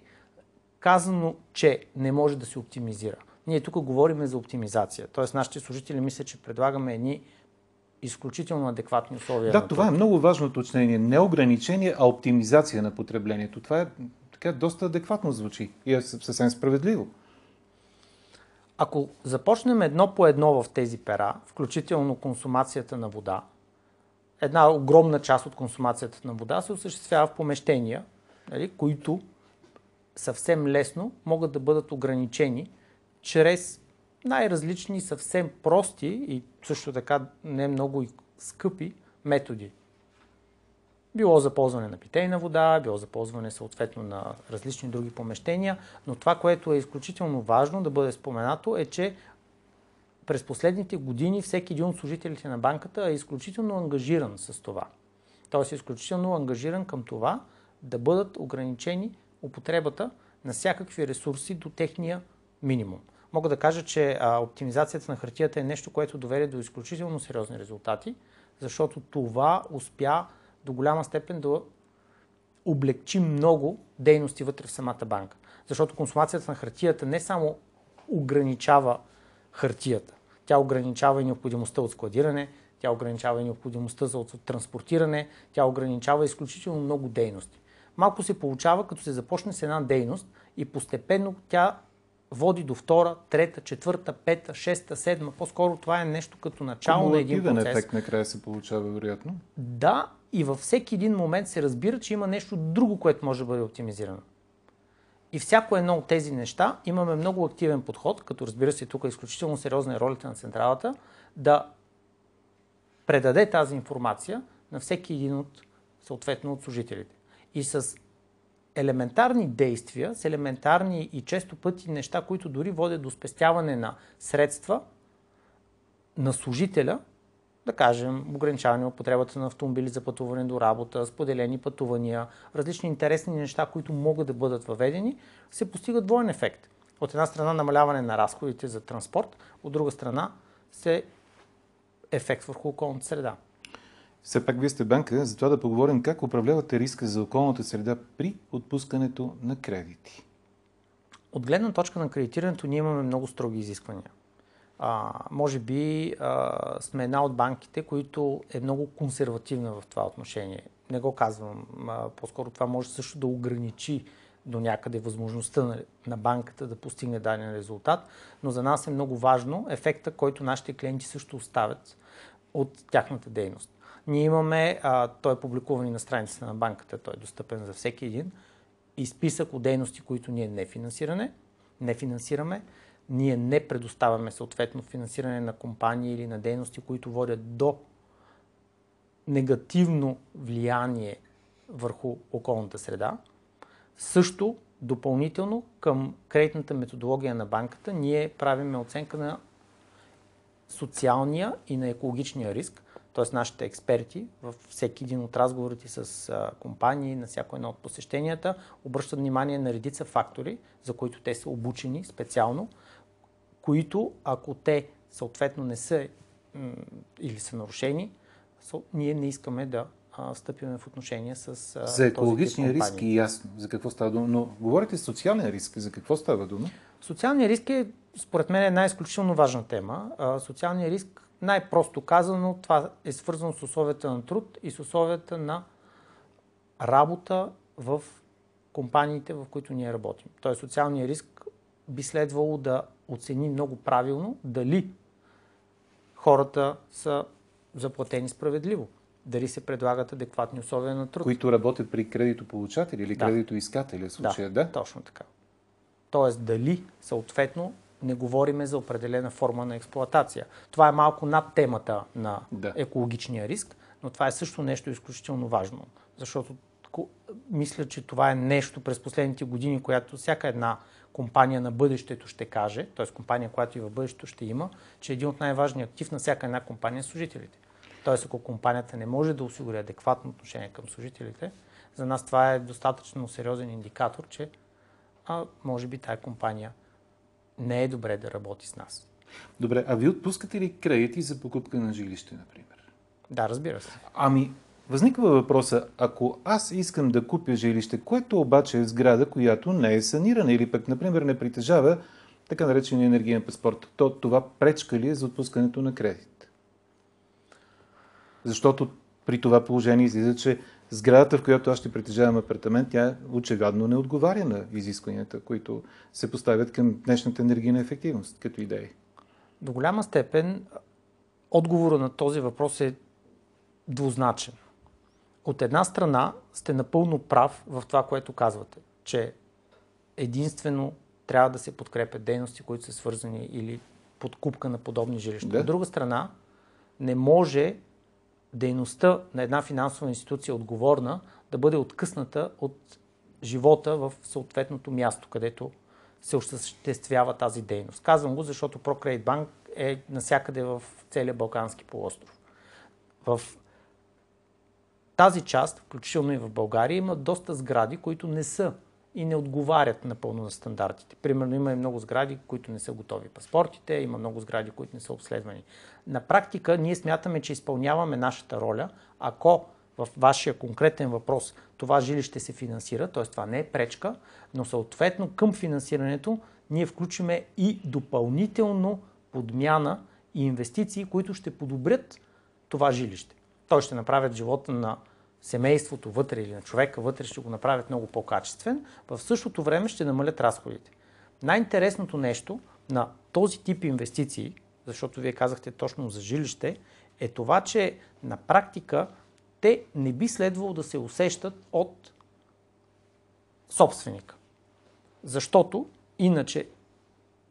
казано, 0.79 1.35
че 1.53 1.85
не 1.95 2.11
може 2.11 2.37
да 2.37 2.45
се 2.45 2.59
оптимизира. 2.59 3.15
Ние 3.47 3.61
тук 3.61 3.73
говорим 3.83 4.25
за 4.25 4.37
оптимизация. 4.37 5.07
Тоест, 5.07 5.33
нашите 5.33 5.59
служители 5.59 6.01
мислят, 6.01 6.27
че 6.27 6.41
предлагаме 6.41 6.93
едни 6.95 7.21
изключително 8.01 8.67
адекватни 8.67 9.17
условия. 9.17 9.51
Да, 9.51 9.67
това 9.67 9.87
е 9.87 9.91
много 9.91 10.19
важно 10.19 10.47
уточнение. 10.47 10.99
Не 10.99 11.19
ограничение, 11.19 11.95
а 11.97 12.07
оптимизация 12.07 12.81
на 12.81 12.95
потреблението. 12.95 13.59
Това 13.59 13.81
е 13.81 13.87
така 14.31 14.51
доста 14.51 14.85
адекватно 14.85 15.31
звучи 15.31 15.71
и 15.85 15.93
е 15.93 16.01
съвсем 16.01 16.49
справедливо. 16.49 17.07
Ако 18.77 19.09
започнем 19.23 19.81
едно 19.81 20.15
по 20.15 20.27
едно 20.27 20.63
в 20.63 20.69
тези 20.69 20.97
пера, 20.97 21.35
включително 21.45 22.15
консумацията 22.15 22.97
на 22.97 23.09
вода, 23.09 23.41
една 24.41 24.69
огромна 24.69 25.19
част 25.19 25.45
от 25.45 25.55
консумацията 25.55 26.19
на 26.25 26.33
вода 26.33 26.61
се 26.61 26.73
осъществява 26.73 27.27
в 27.27 27.33
помещения, 27.33 28.03
нали, 28.51 28.69
които 28.69 29.21
съвсем 30.15 30.67
лесно 30.67 31.11
могат 31.25 31.51
да 31.51 31.59
бъдат 31.59 31.91
ограничени 31.91 32.69
чрез 33.21 33.81
най-различни, 34.25 35.01
съвсем 35.01 35.51
прости 35.63 36.07
и 36.07 36.43
също 36.63 36.93
така 36.93 37.25
не 37.43 37.67
много 37.67 38.01
и 38.01 38.09
скъпи 38.37 38.93
методи. 39.25 39.71
Било 41.15 41.39
за 41.39 41.53
ползване 41.53 41.87
на 41.87 41.97
питейна 41.97 42.39
вода, 42.39 42.79
било 42.79 42.97
за 42.97 43.07
ползване 43.07 43.51
съответно 43.51 44.03
на 44.03 44.35
различни 44.51 44.89
други 44.89 45.11
помещения, 45.11 45.77
но 46.07 46.15
това, 46.15 46.35
което 46.35 46.73
е 46.73 46.77
изключително 46.77 47.41
важно 47.41 47.83
да 47.83 47.89
бъде 47.89 48.11
споменато 48.11 48.77
е, 48.77 48.85
че 48.85 49.15
през 50.25 50.43
последните 50.43 50.97
години 50.97 51.41
всеки 51.41 51.73
един 51.73 51.85
от 51.85 51.97
служителите 51.97 52.47
на 52.47 52.57
банката 52.57 53.09
е 53.09 53.13
изключително 53.13 53.77
ангажиран 53.77 54.37
с 54.37 54.61
това. 54.61 54.87
Тоест 55.49 55.71
е 55.71 55.75
изключително 55.75 56.35
ангажиран 56.35 56.85
към 56.85 57.03
това 57.03 57.43
да 57.81 57.97
бъдат 57.97 58.37
ограничени 58.37 59.17
употребата 59.41 60.11
на 60.45 60.53
всякакви 60.53 61.07
ресурси 61.07 61.55
до 61.55 61.69
техния 61.69 62.21
минимум. 62.63 62.99
Мога 63.33 63.49
да 63.49 63.57
кажа, 63.57 63.83
че 63.83 64.17
а, 64.19 64.37
оптимизацията 64.37 65.11
на 65.11 65.15
хартията 65.15 65.59
е 65.59 65.63
нещо, 65.63 65.91
което 65.91 66.17
доведе 66.17 66.47
до 66.47 66.59
изключително 66.59 67.19
сериозни 67.19 67.59
резултати, 67.59 68.15
защото 68.59 68.99
това 68.99 69.63
успя 69.71 70.25
до 70.65 70.73
голяма 70.73 71.03
степен 71.03 71.41
да 71.41 71.61
облегчи 72.65 73.19
много 73.19 73.79
дейности 73.99 74.43
вътре 74.43 74.67
в 74.67 74.71
самата 74.71 75.05
банка. 75.05 75.37
Защото 75.67 75.95
консумацията 75.95 76.51
на 76.51 76.55
хартията 76.55 77.05
не 77.05 77.19
само 77.19 77.55
ограничава 78.07 78.99
хартията, 79.51 80.13
тя 80.45 80.57
ограничава 80.57 81.21
и 81.21 81.25
необходимостта 81.25 81.81
от 81.81 81.91
складиране, 81.91 82.49
тя 82.79 82.91
ограничава 82.91 83.41
и 83.41 83.43
необходимостта 83.43 84.07
за 84.07 84.25
транспортиране, 84.25 85.27
тя 85.53 85.65
ограничава 85.65 86.25
изключително 86.25 86.81
много 86.81 87.07
дейности. 87.09 87.59
Малко 87.97 88.23
се 88.23 88.39
получава, 88.39 88.87
като 88.87 89.01
се 89.01 89.11
започне 89.11 89.53
с 89.53 89.63
една 89.63 89.81
дейност 89.81 90.27
и 90.57 90.65
постепенно 90.65 91.35
тя 91.49 91.77
води 92.31 92.63
до 92.63 92.75
втора, 92.75 93.15
трета, 93.29 93.61
четвърта, 93.61 94.13
пета, 94.13 94.55
шеста, 94.55 94.95
седма. 94.95 95.31
По-скоро 95.31 95.77
това 95.77 96.01
е 96.01 96.05
нещо 96.05 96.37
като 96.41 96.63
начало 96.63 97.09
на 97.09 97.19
един 97.19 97.43
процес. 97.43 97.65
ефект 97.65 97.93
накрая 97.93 98.25
се 98.25 98.41
получава, 98.41 98.91
вероятно. 98.91 99.35
Да, 99.57 100.11
и 100.33 100.43
във 100.43 100.59
всеки 100.59 100.95
един 100.95 101.15
момент 101.15 101.47
се 101.47 101.61
разбира, 101.61 101.99
че 101.99 102.13
има 102.13 102.27
нещо 102.27 102.55
друго, 102.55 102.99
което 102.99 103.25
може 103.25 103.39
да 103.39 103.45
бъде 103.45 103.61
оптимизирано. 103.61 104.19
И 105.31 105.39
всяко 105.39 105.77
едно 105.77 105.95
от 105.95 106.07
тези 106.07 106.31
неща 106.31 106.79
имаме 106.85 107.15
много 107.15 107.45
активен 107.45 107.81
подход, 107.81 108.23
като 108.23 108.47
разбира 108.47 108.71
се 108.71 108.85
тук 108.85 109.03
е 109.03 109.07
изключително 109.07 109.57
сериозна 109.57 109.95
е 109.95 109.99
ролята 109.99 110.27
на 110.27 110.35
централата, 110.35 110.95
да 111.35 111.65
предаде 113.05 113.49
тази 113.49 113.75
информация 113.75 114.41
на 114.71 114.79
всеки 114.79 115.13
един 115.13 115.37
от, 115.37 115.61
съответно, 116.01 116.53
от 116.53 116.61
служителите. 116.61 117.15
И 117.55 117.63
с 117.63 117.95
елементарни 118.75 119.47
действия, 119.47 120.15
с 120.15 120.25
елементарни 120.25 121.09
и 121.13 121.21
често 121.21 121.55
пъти 121.55 121.91
неща, 121.91 122.21
които 122.21 122.49
дори 122.49 122.71
водят 122.71 123.01
до 123.01 123.09
спестяване 123.09 123.75
на 123.75 123.95
средства 124.19 124.81
на 126.17 126.33
служителя, 126.33 126.99
да 127.65 127.73
кажем, 127.73 128.35
ограничаване 128.35 128.85
употребата 128.85 129.39
на 129.39 129.45
автомобили 129.45 129.89
за 129.89 130.01
пътуване 130.01 130.43
до 130.43 130.61
работа, 130.61 131.05
споделени 131.05 131.57
пътувания, 131.57 132.27
различни 132.55 132.89
интересни 132.89 133.35
неща, 133.35 133.65
които 133.65 133.93
могат 133.93 134.27
да 134.27 134.33
бъдат 134.33 134.63
въведени, 134.63 135.17
се 135.51 135.71
постигат 135.71 136.05
двоен 136.05 136.29
ефект. 136.29 136.69
От 137.01 137.09
една 137.09 137.25
страна 137.25 137.53
намаляване 137.53 138.01
на 138.01 138.17
разходите 138.17 138.67
за 138.67 138.81
транспорт, 138.81 139.37
от 139.63 139.73
друга 139.73 139.91
страна 139.91 140.31
се 140.71 141.03
ефект 142.11 142.43
върху 142.43 142.67
околната 142.67 143.05
среда. 143.05 143.35
Все 144.23 144.45
пак 144.45 144.59
вие 144.59 144.69
сте 144.69 144.85
банка, 144.85 145.25
затова 145.25 145.49
да 145.49 145.59
поговорим 145.59 146.03
как 146.03 146.23
управлявате 146.23 146.79
риска 146.79 147.07
за 147.07 147.21
околната 147.21 147.63
среда 147.63 147.97
при 148.17 148.35
отпускането 148.51 149.35
на 149.43 149.55
кредити. 149.55 150.25
От 151.31 151.45
гледна 151.45 151.71
точка 151.71 151.99
на 151.99 152.09
кредитирането 152.09 152.67
ние 152.67 152.77
имаме 152.77 153.03
много 153.03 153.27
строги 153.27 153.59
изисквания. 153.59 154.11
А, 154.79 155.13
може 155.31 155.59
би 155.59 156.13
а, 156.19 156.77
сме 156.81 157.03
една 157.03 157.23
от 157.23 157.35
банките, 157.35 157.81
които 157.81 158.41
е 158.53 158.59
много 158.59 158.87
консервативна 158.87 159.73
в 159.73 159.83
това 159.89 160.05
отношение. 160.05 160.61
Не 160.91 160.99
го 160.99 161.15
казвам. 161.15 161.65
А, 161.87 162.09
по-скоро 162.09 162.49
това 162.49 162.65
може 162.65 162.89
също 162.89 163.19
да 163.19 163.27
ограничи 163.27 164.05
до 164.45 164.59
някъде 164.59 164.99
възможността 164.99 165.63
на, 165.63 165.77
на 166.07 166.17
банката 166.17 166.67
да 166.67 166.75
постигне 166.75 167.19
даден 167.19 167.55
резултат, 167.55 168.07
но 168.43 168.51
за 168.51 168.63
нас 168.63 168.87
е 168.87 168.91
много 168.91 169.17
важно 169.17 169.67
ефекта, 169.69 170.11
който 170.11 170.43
нашите 170.43 170.73
клиенти 170.73 171.05
също 171.05 171.35
оставят 171.35 171.97
от 172.53 172.85
тяхната 172.91 173.29
дейност. 173.29 173.78
Ние 174.09 174.23
имаме, 174.23 174.79
а, 174.83 175.07
той 175.07 175.33
е 175.33 175.39
публикуван 175.39 175.87
и 175.87 175.91
на 175.91 175.99
страницата 175.99 176.45
на 176.45 176.53
банката, 176.55 176.97
той 176.97 177.13
е 177.13 177.19
достъпен 177.19 177.65
за 177.65 177.73
всеки 177.73 178.05
един, 178.05 178.31
и 178.97 179.05
списък 179.05 179.53
от 179.53 179.61
дейности, 179.61 180.01
които 180.01 180.31
ние 180.31 180.47
не 180.47 180.65
финансираме, 180.65 181.33
не 181.81 181.93
финансираме. 181.93 182.63
Ние 183.09 183.37
не 183.37 183.67
предоставяме 183.67 184.31
съответно 184.31 184.81
финансиране 184.81 185.41
на 185.41 185.53
компании 185.53 186.13
или 186.13 186.27
на 186.27 186.39
дейности, 186.39 186.81
които 186.81 187.11
водят 187.11 187.57
до 187.57 187.77
негативно 189.27 190.17
влияние 190.35 191.15
върху 191.69 192.17
околната 192.31 192.77
среда. 192.77 193.17
Също 193.97 194.55
допълнително 194.81 195.63
към 195.79 196.15
кредитната 196.27 196.73
методология 196.73 197.35
на 197.35 197.45
банката 197.45 197.93
ние 197.93 198.29
правиме 198.29 198.77
оценка 198.77 199.17
на 199.17 199.39
социалния 200.67 201.55
и 201.67 201.77
на 201.77 201.87
екологичния 201.87 202.55
риск, 202.55 202.83
т.е. 203.23 203.35
нашите 203.35 203.65
експерти 203.65 204.27
във 204.43 204.55
всеки 204.69 205.03
един 205.03 205.23
от 205.23 205.37
разговорите 205.37 205.87
с 205.87 206.33
компании, 206.59 207.15
на 207.15 207.27
всяко 207.27 207.55
едно 207.55 207.69
от 207.69 207.77
посещенията, 207.77 208.55
обръщат 208.85 209.19
внимание 209.19 209.59
на 209.59 209.73
редица 209.73 210.05
фактори, 210.05 210.57
за 210.83 210.93
които 210.93 211.21
те 211.21 211.35
са 211.35 211.49
обучени 211.49 212.03
специално, 212.03 212.69
които 213.61 214.11
ако 214.23 214.53
те 214.53 214.87
съответно 215.11 215.63
не 215.63 215.75
са 215.75 216.07
или 217.21 217.39
са 217.39 217.55
нарушени, 217.55 218.11
ние 218.93 219.13
не 219.13 219.27
искаме 219.27 219.65
да 219.65 219.85
а, 220.11 220.35
стъпиме 220.35 220.77
в 220.77 220.87
отношение 220.87 221.35
с. 221.35 221.75
А, 221.75 221.87
за 221.87 222.05
екологичния 222.05 222.73
риск 222.73 223.01
е 223.01 223.05
ясно. 223.05 223.51
За 223.57 223.69
какво 223.69 223.89
става 223.89 224.11
дума? 224.11 224.27
Но 224.27 224.49
говорите 224.59 224.95
за 224.95 225.03
социален 225.03 225.49
риск. 225.49 225.77
За 225.77 225.91
какво 225.91 226.17
става 226.17 226.47
дума? 226.47 226.69
Социалният 227.01 227.49
риск 227.49 227.69
е, 227.69 227.87
според 228.17 228.49
мен, 228.49 228.63
една 228.63 228.85
изключително 228.85 229.35
важна 229.35 229.63
тема. 229.63 230.11
Социалният 230.39 230.91
риск, 230.91 231.28
най-просто 231.41 232.01
казано, 232.01 232.59
това 232.61 232.89
е 233.05 233.11
свързано 233.11 233.53
с 233.53 233.63
условията 233.63 234.11
на 234.11 234.25
труд 234.25 234.57
и 234.63 234.71
с 234.71 234.79
условията 234.79 235.37
на 235.37 235.63
работа 236.81 237.51
в 237.77 238.03
компаниите, 238.73 239.33
в 239.33 239.45
които 239.51 239.73
ние 239.73 239.93
работим. 239.93 240.27
Тоест, 240.41 240.59
социалният 240.59 241.09
риск 241.09 241.45
би 241.87 242.03
следвало 242.03 242.57
да 242.57 242.81
оцени 243.07 243.49
много 243.49 243.75
правилно 243.75 244.37
дали 244.43 244.89
хората 246.15 246.75
са 246.91 247.25
заплатени 247.75 248.29
справедливо. 248.29 248.87
Дали 249.25 249.47
се 249.47 249.65
предлагат 249.65 250.13
адекватни 250.13 250.59
условия 250.59 250.95
на 250.95 251.07
труд. 251.07 251.23
Които 251.23 251.51
работят 251.51 251.91
при 251.91 252.09
кредитополучатели 252.09 253.03
или 253.03 253.15
да. 253.15 253.25
кредитоискатели 253.25 254.09
в 254.09 254.13
случая, 254.13 254.49
да, 254.49 254.63
да? 254.63 254.71
точно 254.71 255.01
така. 255.01 255.23
Тоест 256.09 256.43
дали 256.43 256.83
съответно 257.01 257.73
не 258.03 258.13
говориме 258.13 258.65
за 258.65 258.77
определена 258.77 259.29
форма 259.29 259.65
на 259.65 259.75
експлоатация. 259.75 260.45
Това 260.71 260.87
е 260.87 260.91
малко 260.91 261.25
над 261.25 261.53
темата 261.55 262.03
на 262.15 262.41
да. 262.51 262.73
екологичния 262.75 263.47
риск, 263.47 263.75
но 264.03 264.09
това 264.09 264.27
е 264.27 264.31
също 264.31 264.63
нещо 264.63 264.89
изключително 264.89 265.47
важно, 265.47 265.87
защото 266.17 266.55
мисля, 267.49 267.87
че 267.87 268.01
това 268.01 268.31
е 268.31 268.35
нещо 268.35 268.83
през 268.83 268.99
последните 268.99 269.45
години, 269.45 269.83
която 269.83 270.17
всяка 270.17 270.47
една 270.47 270.77
компания 271.13 271.61
на 271.61 271.71
бъдещето 271.71 272.27
ще 272.27 272.45
каже, 272.45 272.85
т.е. 272.85 273.05
компания, 273.05 273.49
която 273.49 273.77
и 273.77 273.81
в 273.81 273.89
бъдещето 273.89 274.27
ще 274.27 274.45
има, 274.45 274.69
че 274.99 275.13
един 275.13 275.27
от 275.27 275.39
най-важният 275.39 275.89
актив 275.89 276.11
на 276.11 276.19
всяка 276.19 276.45
една 276.45 276.59
компания 276.59 276.99
е 276.99 277.03
служителите. 277.03 277.59
Т.е. 278.05 278.15
ако 278.25 278.39
компанията 278.39 278.97
не 278.97 279.05
може 279.05 279.33
да 279.33 279.43
осигури 279.43 279.77
адекватно 279.77 280.29
отношение 280.29 280.69
към 280.69 280.89
служителите, 280.89 281.51
за 281.95 282.05
нас 282.05 282.25
това 282.25 282.53
е 282.53 282.59
достатъчно 282.59 283.27
сериозен 283.27 283.69
индикатор, 283.69 284.27
че 284.27 284.49
а, 285.25 285.45
може 285.63 285.87
би 285.87 285.97
тая 285.97 286.17
компания 286.17 286.71
не 287.59 287.83
е 287.83 287.87
добре 287.87 288.17
да 288.17 288.31
работи 288.31 288.67
с 288.67 288.75
нас. 288.75 289.07
Добре, 289.59 289.85
а 289.87 289.95
ви 289.95 290.07
отпускате 290.07 290.61
ли 290.61 290.73
кредити 290.73 291.21
за 291.21 291.39
покупка 291.39 291.79
на 291.79 291.93
жилище, 291.93 292.35
например? 292.35 292.93
Да, 293.31 293.49
разбира 293.49 293.81
се. 293.81 293.89
Ами, 294.15 294.51
Възниква 294.89 295.29
въпроса, 295.29 295.87
ако 295.97 296.39
аз 296.43 296.71
искам 296.71 297.09
да 297.09 297.27
купя 297.27 297.55
жилище, 297.55 298.01
което 298.01 298.41
обаче 298.41 298.77
е 298.77 298.85
сграда, 298.85 299.25
която 299.25 299.73
не 299.73 299.95
е 299.95 300.01
санирана 300.01 300.53
или 300.53 300.71
пък, 300.71 300.87
например, 300.87 301.21
не 301.21 301.39
притежава 301.39 301.97
така 302.49 302.65
наречения 302.65 303.05
енергиен 303.05 303.41
паспорт, 303.41 303.89
то 303.95 304.09
това 304.09 304.49
пречка 304.49 304.99
ли 304.99 305.09
е 305.09 305.15
за 305.15 305.25
отпускането 305.25 305.81
на 305.81 305.95
кредит? 305.95 306.49
Защото 308.43 308.89
при 309.25 309.41
това 309.41 309.65
положение 309.65 310.05
излиза, 310.05 310.35
че 310.35 310.59
сградата, 310.89 311.37
в 311.37 311.43
която 311.43 311.71
аз 311.71 311.79
ще 311.79 311.91
притежавам 311.91 312.37
апартамент, 312.37 312.89
тя 312.91 313.15
очевидно 313.31 313.87
не 313.87 313.95
отговаря 313.95 314.45
на 314.45 314.65
изискванията, 314.73 315.39
които 315.39 315.83
се 316.13 316.31
поставят 316.31 316.71
към 316.71 317.01
днешната 317.05 317.41
енергийна 317.41 317.79
ефективност 317.79 318.39
като 318.39 318.61
идеи. 318.61 318.89
До 319.61 319.71
голяма 319.71 320.03
степен 320.03 320.65
отговора 321.51 321.97
на 321.97 322.09
този 322.09 322.39
въпрос 322.39 322.81
е 322.81 322.95
двузначен. 323.87 324.53
От 325.45 325.61
една 325.61 325.83
страна 325.83 326.33
сте 326.53 326.73
напълно 326.73 327.19
прав 327.19 327.63
в 327.67 327.83
това, 327.87 328.03
което 328.03 328.33
казвате, 328.33 328.79
че 329.03 329.33
единствено 330.17 330.93
трябва 331.27 331.49
да 331.49 331.59
се 331.59 331.77
подкрепят 331.77 332.23
дейности, 332.23 332.63
които 332.63 332.85
са 332.85 332.93
свързани 332.93 333.49
или 333.51 333.79
подкупка 334.19 334.69
на 334.69 334.77
подобни 334.77 335.19
жилища. 335.19 335.49
Да. 335.49 335.59
От 335.59 335.65
друга 335.65 335.85
страна, 335.85 336.29
не 336.99 337.15
може 337.15 337.75
дейността 338.53 339.21
на 339.33 339.43
една 339.43 339.61
финансова 339.61 340.09
институция 340.09 340.55
отговорна 340.55 341.19
да 341.51 341.57
бъде 341.57 341.77
откъсната 341.77 342.51
от 342.59 342.97
живота 343.43 343.97
в 343.97 344.13
съответното 344.23 344.91
място, 344.91 345.27
където 345.29 345.71
се 346.21 346.37
осъществява 346.37 347.37
тази 347.37 347.61
дейност. 347.61 348.03
Казвам 348.03 348.35
го, 348.35 348.43
защото 348.43 348.79
ProCredit 348.79 349.23
Bank 349.23 349.45
е 349.75 350.01
насякъде 350.09 350.63
в 350.63 350.83
целия 351.09 351.33
Балкански 351.33 351.83
полуостров. 351.83 352.39
В 353.25 353.41
тази 355.15 355.41
част, 355.41 355.79
включително 355.79 356.33
и 356.33 356.37
в 356.37 356.49
България, 356.49 356.97
има 356.97 357.15
доста 357.15 357.55
сгради, 357.55 357.97
които 357.97 358.27
не 358.27 358.43
са 358.43 358.73
и 359.19 359.25
не 359.25 359.35
отговарят 359.35 360.05
напълно 360.05 360.43
на 360.43 360.51
стандартите. 360.51 361.15
Примерно 361.15 361.55
има 361.55 361.71
и 361.71 361.75
много 361.75 361.99
сгради, 361.99 362.37
които 362.47 362.71
не 362.71 362.79
са 362.79 362.91
готови 362.91 363.29
паспортите, 363.29 363.93
има 363.93 364.17
много 364.17 364.39
сгради, 364.39 364.71
които 364.71 364.95
не 364.95 364.99
са 364.99 365.13
обследвани. 365.13 365.63
На 366.07 366.19
практика 366.19 366.77
ние 366.77 366.95
смятаме, 366.95 367.41
че 367.41 367.53
изпълняваме 367.53 368.17
нашата 368.17 368.61
роля, 368.61 368.89
ако 369.19 369.65
в 369.97 370.07
вашия 370.17 370.53
конкретен 370.53 371.09
въпрос 371.09 371.53
това 371.77 372.01
жилище 372.01 372.39
се 372.39 372.53
финансира, 372.53 373.07
т.е. 373.07 373.23
това 373.23 373.45
не 373.45 373.59
е 373.59 373.63
пречка, 373.63 374.15
но 374.53 374.65
съответно 374.65 375.29
към 375.35 375.53
финансирането 375.53 376.39
ние 376.69 376.85
включиме 376.85 377.45
и 377.57 377.81
допълнително 377.85 378.99
подмяна 379.31 379.99
и 380.35 380.45
инвестиции, 380.45 381.05
които 381.05 381.33
ще 381.33 381.57
подобрят 381.57 382.19
това 382.69 382.91
жилище. 382.91 383.35
Той 383.67 383.81
ще 383.81 383.95
направят 383.95 384.33
живота 384.35 384.71
на 384.71 384.97
семейството 385.41 386.11
вътре 386.11 386.41
или 386.41 386.53
на 386.53 386.61
човека 386.61 387.01
вътре 387.01 387.23
ще 387.23 387.41
го 387.41 387.49
направят 387.49 387.89
много 387.89 388.07
по-качествен, 388.07 388.85
в 389.07 389.17
същото 389.17 389.63
време 389.63 389.89
ще 389.89 390.05
намалят 390.05 390.41
разходите. 390.41 390.91
Най-интересното 391.43 392.17
нещо 392.17 392.59
на 392.89 393.09
този 393.31 393.63
тип 393.63 393.83
инвестиции, 393.83 394.55
защото 394.85 395.21
вие 395.21 395.33
казахте 395.33 395.71
точно 395.71 396.09
за 396.09 396.21
жилище, 396.21 396.77
е 397.19 397.27
това, 397.27 397.61
че 397.61 397.97
на 398.23 398.37
практика 398.37 399.07
те 399.61 399.83
не 399.95 400.13
би 400.13 400.27
следвало 400.27 400.73
да 400.73 400.83
се 400.83 400.97
усещат 400.97 401.53
от 401.71 402.13
собственика. 403.69 404.35
Защото 405.23 405.89
иначе 406.19 406.69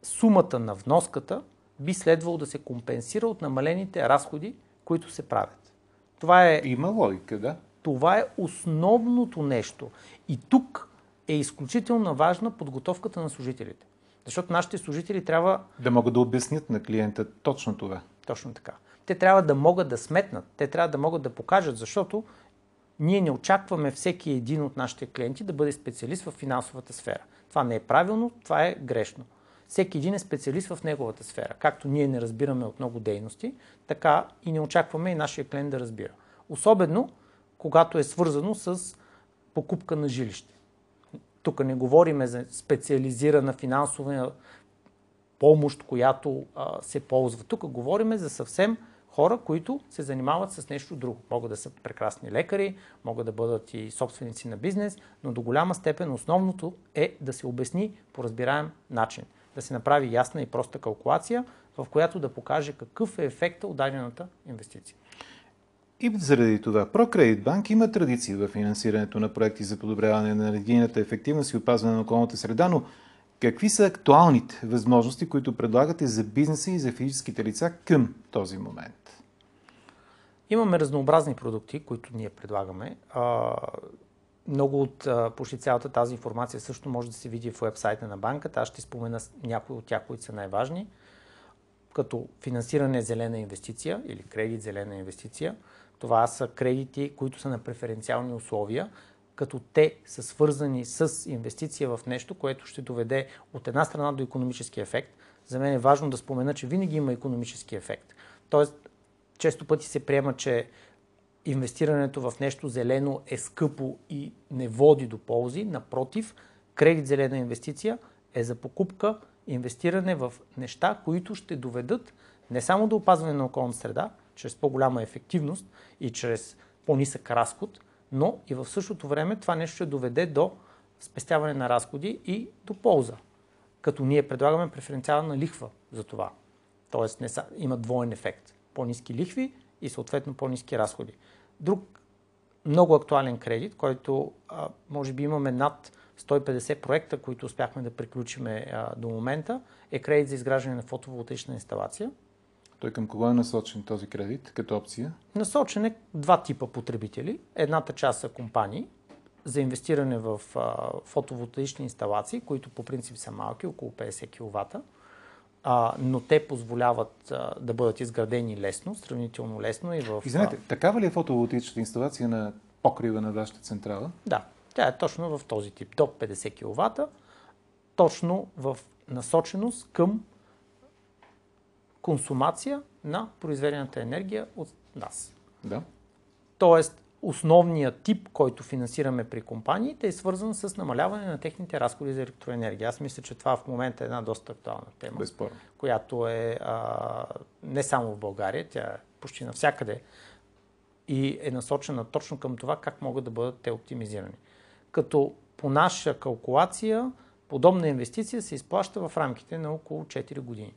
сумата 0.03 0.59
на 0.59 0.75
вноската 0.75 1.43
би 1.79 1.93
следвало 1.93 2.37
да 2.37 2.45
се 2.45 2.57
компенсира 2.57 3.27
от 3.27 3.41
намалените 3.41 4.09
разходи, 4.09 4.55
които 4.85 5.11
се 5.11 5.29
правят. 5.29 5.73
Това 6.19 6.47
е... 6.47 6.61
Има 6.63 6.87
логика, 6.87 7.39
да. 7.39 7.55
Това 7.81 8.17
е 8.17 8.25
основното 8.37 9.41
нещо. 9.41 9.91
И 10.27 10.37
тук 10.37 10.89
е 11.27 11.33
изключително 11.33 12.15
важна 12.15 12.51
подготовката 12.51 13.21
на 13.21 13.29
служителите. 13.29 13.87
Защото 14.25 14.53
нашите 14.53 14.77
служители 14.77 15.25
трябва... 15.25 15.63
Да 15.79 15.91
могат 15.91 16.13
да 16.13 16.19
обяснят 16.19 16.69
на 16.69 16.83
клиента 16.83 17.25
точно 17.31 17.77
това. 17.77 18.01
Точно 18.27 18.53
така. 18.53 18.73
Те 19.05 19.15
трябва 19.15 19.41
да 19.41 19.55
могат 19.55 19.89
да 19.89 19.97
сметнат, 19.97 20.45
те 20.57 20.67
трябва 20.67 20.89
да 20.89 20.97
могат 20.97 21.21
да 21.21 21.29
покажат, 21.29 21.77
защото 21.77 22.23
ние 22.99 23.21
не 23.21 23.31
очакваме 23.31 23.91
всеки 23.91 24.31
един 24.31 24.63
от 24.63 24.77
нашите 24.77 25.05
клиенти 25.05 25.43
да 25.43 25.53
бъде 25.53 25.71
специалист 25.71 26.23
в 26.23 26.31
финансовата 26.31 26.93
сфера. 26.93 27.23
Това 27.49 27.63
не 27.63 27.75
е 27.75 27.79
правилно, 27.79 28.31
това 28.43 28.65
е 28.65 28.75
грешно. 28.81 29.25
Всеки 29.67 29.97
един 29.97 30.13
е 30.13 30.19
специалист 30.19 30.67
в 30.67 30.83
неговата 30.83 31.23
сфера. 31.23 31.53
Както 31.59 31.87
ние 31.87 32.07
не 32.07 32.21
разбираме 32.21 32.65
от 32.65 32.79
много 32.79 32.99
дейности, 32.99 33.55
така 33.87 34.27
и 34.43 34.51
не 34.51 34.59
очакваме 34.59 35.11
и 35.11 35.15
нашия 35.15 35.47
клиент 35.47 35.69
да 35.69 35.79
разбира. 35.79 36.11
Особено 36.49 37.09
когато 37.59 37.97
е 37.97 38.03
свързано 38.03 38.55
с 38.55 38.95
покупка 39.53 39.95
на 39.95 40.09
жилище. 40.09 40.53
Тук 41.43 41.65
не 41.65 41.75
говориме 41.75 42.27
за 42.27 42.45
специализирана 42.49 43.53
финансова 43.53 44.31
помощ, 45.39 45.83
която 45.83 46.45
а, 46.55 46.81
се 46.81 46.99
ползва. 46.99 47.43
Тук 47.43 47.67
говориме 47.67 48.17
за 48.17 48.29
съвсем 48.29 48.77
хора, 49.07 49.39
които 49.45 49.79
се 49.89 50.01
занимават 50.01 50.51
с 50.51 50.69
нещо 50.69 50.95
друго. 50.95 51.21
Могат 51.31 51.49
да 51.49 51.57
са 51.57 51.69
прекрасни 51.69 52.31
лекари, 52.31 52.77
могат 53.03 53.25
да 53.25 53.31
бъдат 53.31 53.73
и 53.73 53.91
собственици 53.91 54.47
на 54.47 54.57
бизнес, 54.57 54.97
но 55.23 55.31
до 55.31 55.41
голяма 55.41 55.75
степен 55.75 56.11
основното 56.11 56.73
е 56.95 57.17
да 57.21 57.33
се 57.33 57.47
обясни 57.47 57.97
по 58.13 58.23
разбираем 58.23 58.71
начин. 58.89 59.23
Да 59.55 59.61
се 59.61 59.73
направи 59.73 60.13
ясна 60.13 60.41
и 60.41 60.45
проста 60.45 60.79
калкулация, 60.79 61.45
в 61.77 61.87
която 61.91 62.19
да 62.19 62.33
покаже 62.33 62.73
какъв 62.73 63.19
е 63.19 63.25
ефекта 63.25 63.67
от 63.67 63.75
дадената 63.75 64.27
инвестиция. 64.47 64.97
И 66.01 66.11
заради 66.17 66.61
това 66.61 66.85
ProCredit 66.85 67.43
Bank 67.43 67.71
има 67.71 67.91
традиция 67.91 68.37
в 68.37 68.47
финансирането 68.47 69.19
на 69.19 69.33
проекти 69.33 69.63
за 69.63 69.79
подобряване 69.79 70.35
на 70.35 70.47
енергийната 70.47 70.99
ефективност 70.99 71.51
и 71.51 71.57
опазване 71.57 71.95
на 71.95 72.01
околната 72.01 72.37
среда, 72.37 72.67
но 72.67 72.83
какви 73.39 73.69
са 73.69 73.85
актуалните 73.85 74.59
възможности, 74.63 75.29
които 75.29 75.57
предлагате 75.57 76.07
за 76.07 76.23
бизнеса 76.23 76.71
и 76.71 76.79
за 76.79 76.91
физическите 76.91 77.43
лица 77.43 77.73
към 77.85 78.15
този 78.31 78.57
момент? 78.57 79.23
Имаме 80.49 80.79
разнообразни 80.79 81.33
продукти, 81.33 81.79
които 81.79 82.09
ние 82.13 82.29
предлагаме. 82.29 82.97
Много 84.47 84.81
от 84.81 85.07
почти 85.35 85.57
цялата 85.57 85.89
тази 85.89 86.13
информация 86.13 86.59
също 86.59 86.89
може 86.89 87.07
да 87.07 87.13
се 87.13 87.29
види 87.29 87.51
в 87.51 87.61
вебсайта 87.61 88.07
на 88.07 88.17
банката. 88.17 88.61
Аз 88.61 88.67
ще 88.67 88.81
спомена 88.81 89.19
някои 89.43 89.75
от 89.75 89.85
тях, 89.85 90.03
които 90.07 90.23
са 90.23 90.33
най-важни, 90.33 90.87
като 91.93 92.27
финансиране 92.41 93.01
зелена 93.01 93.39
инвестиция 93.39 94.01
или 94.05 94.23
кредит 94.23 94.61
зелена 94.61 94.95
инвестиция– 94.95 95.55
това 95.99 96.27
са 96.27 96.47
кредити, 96.47 97.13
които 97.15 97.39
са 97.39 97.49
на 97.49 97.57
преференциални 97.57 98.33
условия, 98.33 98.89
като 99.35 99.59
те 99.73 99.95
са 100.05 100.23
свързани 100.23 100.85
с 100.85 101.29
инвестиция 101.29 101.89
в 101.89 101.99
нещо, 102.07 102.35
което 102.35 102.65
ще 102.65 102.81
доведе 102.81 103.27
от 103.53 103.67
една 103.67 103.85
страна 103.85 104.11
до 104.11 104.23
економически 104.23 104.81
ефект. 104.81 105.17
За 105.45 105.59
мен 105.59 105.73
е 105.73 105.79
важно 105.79 106.09
да 106.09 106.17
спомена, 106.17 106.53
че 106.53 106.67
винаги 106.67 106.95
има 106.95 107.13
економически 107.13 107.75
ефект. 107.75 108.15
Тоест, 108.49 108.89
често 109.37 109.65
пъти 109.65 109.85
се 109.85 110.05
приема, 110.05 110.35
че 110.35 110.69
инвестирането 111.45 112.21
в 112.21 112.39
нещо 112.39 112.67
зелено 112.67 113.21
е 113.27 113.37
скъпо 113.37 113.97
и 114.09 114.33
не 114.51 114.67
води 114.67 115.07
до 115.07 115.17
ползи. 115.17 115.65
Напротив, 115.65 116.35
кредит 116.75 117.07
зелена 117.07 117.37
инвестиция 117.37 117.97
е 118.33 118.43
за 118.43 118.55
покупка, 118.55 119.19
инвестиране 119.47 120.15
в 120.15 120.33
неща, 120.57 121.01
които 121.05 121.35
ще 121.35 121.55
доведат 121.55 122.13
не 122.51 122.61
само 122.61 122.87
до 122.87 122.95
опазване 122.95 123.33
на 123.33 123.45
околната 123.45 123.77
среда, 123.77 124.09
чрез 124.39 124.55
по-голяма 124.55 125.03
ефективност 125.03 125.65
и 125.99 126.09
чрез 126.09 126.57
по-нисък 126.85 127.31
разход, 127.31 127.79
но 128.11 128.39
и 128.47 128.53
в 128.53 128.65
същото 128.65 129.07
време 129.07 129.35
това 129.35 129.55
нещо 129.55 129.75
ще 129.75 129.85
доведе 129.85 130.25
до 130.25 130.51
спестяване 130.99 131.53
на 131.53 131.69
разходи 131.69 132.19
и 132.25 132.49
до 132.65 132.73
полза. 132.73 133.17
Като 133.81 134.05
ние 134.05 134.27
предлагаме 134.27 134.71
преференциална 134.71 135.37
лихва 135.37 135.69
за 135.91 136.03
това. 136.03 136.31
Тоест 136.91 137.21
не 137.21 137.29
са, 137.29 137.45
има 137.57 137.77
двоен 137.77 138.11
ефект. 138.11 138.53
По-низки 138.73 139.13
лихви 139.13 139.53
и 139.81 139.89
съответно 139.89 140.33
по-низки 140.33 140.77
разходи. 140.77 141.13
Друг 141.59 142.01
много 142.65 142.95
актуален 142.95 143.37
кредит, 143.37 143.75
който 143.75 144.31
а, 144.47 144.69
може 144.89 145.13
би 145.13 145.23
имаме 145.23 145.51
над 145.51 145.91
150 146.19 146.81
проекта, 146.81 147.17
които 147.17 147.45
успяхме 147.45 147.81
да 147.81 147.91
приключиме 147.91 148.65
а, 148.71 148.95
до 148.95 149.09
момента, 149.09 149.61
е 149.91 149.99
кредит 149.99 150.29
за 150.29 150.35
изграждане 150.35 150.75
на 150.75 150.81
фотоволтаична 150.81 151.53
инсталация. 151.53 152.11
Той 152.79 152.91
към 152.91 153.07
кого 153.07 153.27
е 153.27 153.33
насочен 153.33 153.83
този 153.83 154.07
кредит 154.07 154.51
като 154.55 154.77
опция? 154.77 155.13
Насочен 155.35 155.85
е 155.85 155.95
два 156.13 156.43
типа 156.43 156.67
потребители. 156.67 157.39
Едната 157.55 157.93
част 157.93 158.19
са 158.19 158.29
компании 158.29 158.87
за 159.45 159.61
инвестиране 159.61 160.17
в 160.17 160.41
а, 160.55 160.75
фотоволтаични 161.05 161.83
инсталации, 161.83 162.41
които 162.41 162.69
по 162.69 162.83
принцип 162.83 163.17
са 163.17 163.31
малки, 163.31 163.67
около 163.67 163.91
50 163.91 164.29
кВт, 164.29 164.75
а, 165.63 165.93
но 165.99 166.19
те 166.19 166.47
позволяват 166.47 167.31
а, 167.31 167.53
да 167.59 167.73
бъдат 167.73 167.99
изградени 167.99 168.57
лесно, 168.57 168.95
сравнително 168.95 169.61
лесно 169.61 169.93
и 169.93 170.01
в... 170.01 170.23
Извинете, 170.25 170.57
такава 170.57 171.01
ли 171.01 171.05
е 171.05 171.09
фотоволтаичната 171.09 171.79
инсталация 171.79 172.29
на 172.29 172.53
покрива 172.83 173.21
на 173.21 173.31
вашата 173.31 173.59
централа? 173.59 174.11
Да, 174.25 174.45
тя 174.75 174.87
е 174.87 174.97
точно 174.97 175.37
в 175.37 175.45
този 175.45 175.71
тип, 175.71 175.95
до 175.95 176.03
50 176.03 176.55
кВт, 176.55 176.99
точно 177.95 178.47
в 178.57 178.77
насоченост 179.09 179.87
към 179.93 180.23
консумация 182.09 182.81
на 183.03 183.29
произведената 183.39 184.01
енергия 184.01 184.47
от 184.55 184.69
нас. 184.95 185.35
Да. 185.63 185.81
Тоест, 186.57 187.01
основният 187.21 188.01
тип, 188.01 188.29
който 188.33 188.63
финансираме 188.63 189.23
при 189.23 189.41
компаниите 189.41 190.07
е 190.07 190.11
свързан 190.11 190.53
с 190.53 190.77
намаляване 190.77 191.25
на 191.25 191.37
техните 191.37 191.79
разходи 191.79 192.13
за 192.13 192.21
електроенергия. 192.21 192.89
Аз 192.89 192.99
мисля, 192.99 193.23
че 193.23 193.35
това 193.35 193.57
в 193.57 193.67
момента 193.67 194.03
е 194.03 194.05
една 194.05 194.21
доста 194.21 194.51
актуална 194.51 194.85
тема, 194.99 195.17
Безспорно. 195.19 195.55
която 195.77 196.27
е 196.27 196.57
а, 196.61 197.25
не 197.63 197.83
само 197.83 198.11
в 198.11 198.17
България, 198.17 198.67
тя 198.69 198.81
е 198.81 198.97
почти 199.21 199.45
навсякъде 199.45 200.01
и 201.07 201.39
е 201.41 201.51
насочена 201.51 202.05
точно 202.05 202.39
към 202.39 202.57
това 202.57 202.81
как 202.81 203.01
могат 203.01 203.23
да 203.23 203.31
бъдат 203.31 203.59
те 203.61 203.71
оптимизирани. 203.71 204.37
Като 204.91 205.33
по 205.57 205.69
наша 205.69 206.19
калкулация, 206.19 207.11
подобна 207.47 207.87
инвестиция 207.87 208.41
се 208.41 208.55
изплаща 208.55 209.09
в 209.09 209.17
рамките 209.17 209.57
на 209.57 209.73
около 209.73 210.03
4 210.03 210.39
години 210.39 210.73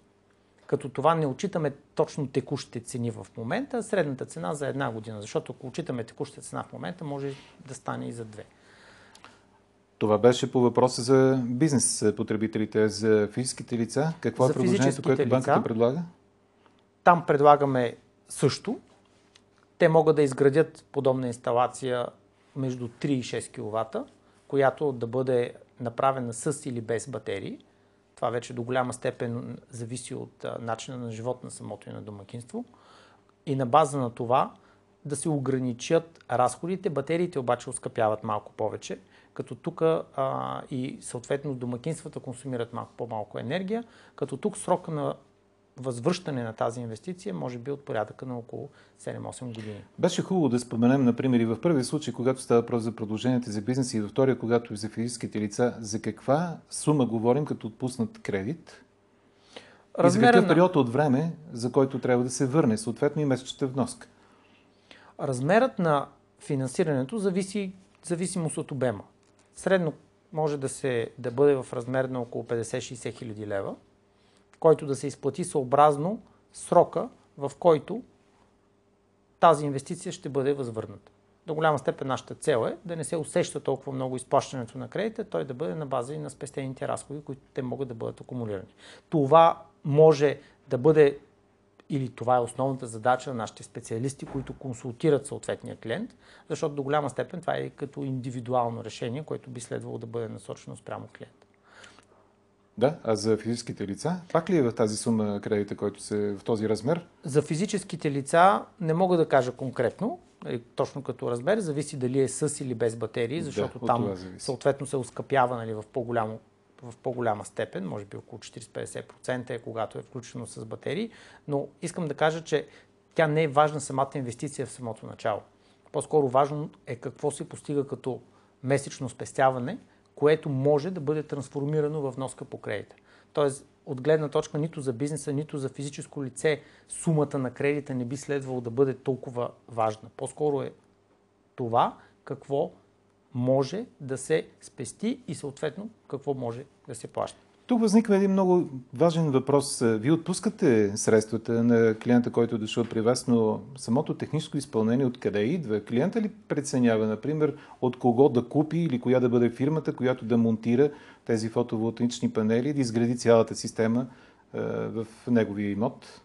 като 0.72 0.88
това 0.88 1.14
не 1.14 1.26
отчитаме 1.26 1.72
точно 1.94 2.26
текущите 2.26 2.80
цени 2.80 3.10
в 3.10 3.26
момента, 3.36 3.76
а 3.76 3.82
средната 3.82 4.26
цена 4.26 4.54
за 4.54 4.68
една 4.68 4.90
година, 4.90 5.20
защото 5.20 5.52
ако 5.52 5.66
отчитаме 5.66 6.04
текущата 6.04 6.40
цена 6.40 6.62
в 6.62 6.72
момента, 6.72 7.04
може 7.04 7.34
да 7.68 7.74
стане 7.74 8.08
и 8.08 8.12
за 8.12 8.24
две. 8.24 8.44
Това 9.98 10.18
беше 10.18 10.52
по 10.52 10.60
въпроса 10.60 11.02
за 11.02 11.42
бизнес 11.44 12.04
потребителите, 12.16 12.88
за 12.88 13.28
физическите 13.32 13.78
лица. 13.78 14.12
Какво 14.20 14.44
е 14.44 14.46
за 14.46 14.52
е 14.52 14.54
предложението, 14.54 15.02
което 15.02 15.28
банката 15.28 15.52
лица, 15.52 15.64
предлага? 15.64 16.02
Там 17.04 17.24
предлагаме 17.26 17.96
също. 18.28 18.80
Те 19.78 19.88
могат 19.88 20.16
да 20.16 20.22
изградят 20.22 20.84
подобна 20.92 21.26
инсталация 21.26 22.06
между 22.56 22.88
3 22.88 23.06
и 23.06 23.22
6 23.22 23.50
кВт, 23.50 24.10
която 24.48 24.92
да 24.92 25.06
бъде 25.06 25.54
направена 25.80 26.32
с 26.32 26.66
или 26.66 26.80
без 26.80 27.08
батерии 27.08 27.58
това 28.22 28.30
вече 28.30 28.54
до 28.54 28.62
голяма 28.62 28.92
степен 28.92 29.58
зависи 29.70 30.14
от 30.14 30.46
начина 30.60 30.96
на 30.96 31.10
живот 31.10 31.44
на 31.44 31.50
самото 31.50 31.90
и 31.90 31.92
на 31.92 32.02
домакинство. 32.02 32.64
И 33.46 33.56
на 33.56 33.66
база 33.66 33.98
на 33.98 34.10
това 34.10 34.54
да 35.04 35.16
се 35.16 35.28
ограничат 35.28 36.24
разходите. 36.30 36.90
Батериите 36.90 37.38
обаче 37.38 37.70
оскъпяват 37.70 38.24
малко 38.24 38.52
повече, 38.52 38.98
като 39.34 39.54
тук 39.54 39.82
и 40.70 40.98
съответно 41.00 41.54
домакинствата 41.54 42.20
консумират 42.20 42.72
малко 42.72 42.92
по-малко 42.96 43.38
енергия, 43.38 43.84
като 44.16 44.36
тук 44.36 44.56
срока 44.56 44.90
на 44.90 45.14
възвръщане 45.76 46.42
на 46.42 46.52
тази 46.52 46.80
инвестиция 46.80 47.34
може 47.34 47.58
би 47.58 47.70
от 47.70 47.84
порядъка 47.84 48.26
на 48.26 48.38
около 48.38 48.68
7-8 49.00 49.44
години. 49.54 49.84
Беше 49.98 50.22
хубаво 50.22 50.48
да 50.48 50.58
споменем, 50.58 51.04
например, 51.04 51.40
и 51.40 51.44
в 51.44 51.60
първия 51.60 51.84
случай, 51.84 52.14
когато 52.14 52.40
става 52.40 52.60
въпрос 52.60 52.82
за 52.82 52.96
продълженията 52.96 53.50
за 53.50 53.60
бизнес 53.60 53.94
и 53.94 54.00
във 54.00 54.10
втория, 54.10 54.38
когато 54.38 54.74
е 54.74 54.76
за 54.76 54.88
физическите 54.88 55.40
лица, 55.40 55.76
за 55.80 56.02
каква 56.02 56.56
сума 56.70 57.06
говорим 57.06 57.44
като 57.44 57.66
отпуснат 57.66 58.22
кредит? 58.22 58.82
Размера 59.98 60.26
и 60.26 60.32
за 60.32 60.32
какъв 60.32 60.48
период 60.48 60.76
от 60.76 60.92
време, 60.92 61.32
за 61.52 61.72
който 61.72 61.98
трябва 61.98 62.24
да 62.24 62.30
се 62.30 62.46
върне, 62.46 62.78
съответно 62.78 63.22
и 63.22 63.24
месечната 63.24 63.66
вноска? 63.66 64.08
Размерът 65.20 65.78
на 65.78 66.06
финансирането 66.40 67.18
зависи 67.18 67.72
зависимост 68.04 68.56
от 68.56 68.70
обема. 68.70 69.04
Средно 69.54 69.92
може 70.32 70.56
да, 70.56 70.68
се, 70.68 71.10
да 71.18 71.30
бъде 71.30 71.54
в 71.54 71.66
размер 71.72 72.04
на 72.04 72.20
около 72.20 72.44
50-60 72.44 73.12
хиляди 73.12 73.46
лева 73.46 73.74
който 74.62 74.86
да 74.86 74.96
се 74.96 75.06
изплати 75.06 75.44
съобразно 75.44 76.22
срока, 76.52 77.08
в 77.38 77.52
който 77.58 78.02
тази 79.40 79.66
инвестиция 79.66 80.12
ще 80.12 80.28
бъде 80.28 80.52
възвърната. 80.52 81.12
До 81.46 81.54
голяма 81.54 81.78
степен 81.78 82.08
нашата 82.08 82.34
цел 82.34 82.66
е 82.66 82.76
да 82.84 82.96
не 82.96 83.04
се 83.04 83.16
усеща 83.16 83.60
толкова 83.60 83.92
много 83.92 84.16
изплащането 84.16 84.78
на 84.78 84.88
кредита, 84.88 85.24
той 85.24 85.44
да 85.44 85.54
бъде 85.54 85.74
на 85.74 85.86
база 85.86 86.14
и 86.14 86.18
на 86.18 86.30
спестените 86.30 86.88
разходи, 86.88 87.24
които 87.24 87.42
те 87.54 87.62
могат 87.62 87.88
да 87.88 87.94
бъдат 87.94 88.20
акумулирани. 88.20 88.74
Това 89.10 89.62
може 89.84 90.40
да 90.68 90.78
бъде 90.78 91.18
или 91.88 92.08
това 92.08 92.36
е 92.36 92.40
основната 92.40 92.86
задача 92.86 93.30
на 93.30 93.36
нашите 93.36 93.62
специалисти, 93.62 94.26
които 94.26 94.58
консултират 94.58 95.26
съответния 95.26 95.76
клиент, 95.76 96.16
защото 96.48 96.74
до 96.74 96.82
голяма 96.82 97.10
степен 97.10 97.40
това 97.40 97.56
е 97.56 97.70
като 97.70 98.02
индивидуално 98.02 98.84
решение, 98.84 99.22
което 99.22 99.50
би 99.50 99.60
следвало 99.60 99.98
да 99.98 100.06
бъде 100.06 100.28
насочено 100.28 100.76
спрямо 100.76 101.08
клиента. 101.18 101.41
Да, 102.78 102.98
а 103.04 103.16
за 103.16 103.36
физическите 103.36 103.86
лица? 103.86 104.20
Пак 104.32 104.50
ли 104.50 104.56
е 104.56 104.62
в 104.62 104.72
тази 104.72 104.96
сума 104.96 105.40
кредита, 105.40 105.76
който 105.76 106.02
се 106.02 106.32
в 106.32 106.44
този 106.44 106.68
размер? 106.68 107.06
За 107.24 107.42
физическите 107.42 108.10
лица 108.10 108.64
не 108.80 108.94
мога 108.94 109.16
да 109.16 109.28
кажа 109.28 109.52
конкретно, 109.52 110.20
нали, 110.44 110.62
точно 110.74 111.02
като 111.02 111.30
размер, 111.30 111.58
зависи 111.58 111.96
дали 111.96 112.20
е 112.20 112.28
с 112.28 112.64
или 112.64 112.74
без 112.74 112.96
батерии, 112.96 113.42
защото 113.42 113.78
да, 113.78 113.86
там 113.86 114.14
съответно 114.38 114.86
се 114.86 114.96
ускъпява 114.96 115.56
нали, 115.56 115.74
в, 115.74 115.84
по-голямо, 115.92 116.38
в 116.82 116.96
по-голяма 116.96 117.44
степен, 117.44 117.88
може 117.88 118.04
би 118.04 118.16
около 118.16 118.38
40-50% 118.38 119.50
е 119.50 119.58
когато 119.58 119.98
е 119.98 120.02
включено 120.02 120.46
с 120.46 120.64
батерии, 120.64 121.10
но 121.48 121.68
искам 121.82 122.08
да 122.08 122.14
кажа, 122.14 122.44
че 122.44 122.66
тя 123.14 123.26
не 123.26 123.42
е 123.42 123.48
важна 123.48 123.80
самата 123.80 124.10
инвестиция 124.14 124.66
в 124.66 124.72
самото 124.72 125.06
начало. 125.06 125.40
По-скоро 125.92 126.28
важно 126.28 126.70
е 126.86 126.96
какво 126.96 127.30
се 127.30 127.48
постига 127.48 127.86
като 127.86 128.20
месечно 128.62 129.08
спестяване– 129.08 129.78
което 130.14 130.48
може 130.48 130.90
да 130.90 131.00
бъде 131.00 131.22
трансформирано 131.22 132.00
в 132.00 132.10
вноска 132.10 132.44
по 132.44 132.58
кредита. 132.58 132.96
Тоест, 133.32 133.66
от 133.86 134.00
гледна 134.00 134.28
точка 134.28 134.58
нито 134.58 134.80
за 134.80 134.92
бизнеса, 134.92 135.32
нито 135.32 135.58
за 135.58 135.68
физическо 135.68 136.24
лице, 136.24 136.62
сумата 136.88 137.38
на 137.38 137.50
кредита 137.50 137.94
не 137.94 138.04
би 138.04 138.16
следвало 138.16 138.60
да 138.60 138.70
бъде 138.70 138.94
толкова 138.94 139.50
важна. 139.68 140.10
По-скоро 140.16 140.62
е 140.62 140.72
това 141.56 141.96
какво 142.24 142.70
може 143.34 143.86
да 144.00 144.18
се 144.18 144.48
спести 144.60 145.20
и 145.28 145.34
съответно 145.34 145.90
какво 146.08 146.34
може 146.34 146.64
да 146.88 146.94
се 146.94 147.06
плаща. 147.06 147.38
Тук 147.66 147.80
възниква 147.80 148.16
един 148.16 148.30
много 148.30 148.68
важен 148.94 149.30
въпрос. 149.30 149.80
Вие 149.82 150.12
отпускате 150.12 150.96
средствата 150.96 151.64
на 151.64 151.94
клиента, 151.94 152.32
който 152.32 152.54
е 152.54 152.58
дошъл 152.58 152.84
при 152.84 153.00
вас, 153.00 153.28
но 153.28 153.60
самото 153.76 154.14
техническо 154.14 154.56
изпълнение 154.56 155.06
откъде 155.06 155.40
идва? 155.40 155.84
Клиента 155.84 156.20
ли 156.20 156.30
преценява, 156.48 157.06
например, 157.06 157.56
от 157.80 157.98
кого 157.98 158.28
да 158.28 158.48
купи 158.48 158.78
или 158.78 159.00
коя 159.00 159.20
да 159.20 159.28
бъде 159.28 159.50
фирмата, 159.50 159.96
която 159.96 160.24
да 160.24 160.36
монтира 160.36 160.90
тези 161.24 161.48
фотоволтаични 161.48 162.32
панели 162.32 162.68
и 162.68 162.72
да 162.72 162.80
изгради 162.80 163.18
цялата 163.18 163.54
система 163.54 164.06
в 164.54 165.06
неговия 165.30 165.70
имот? 165.70 166.20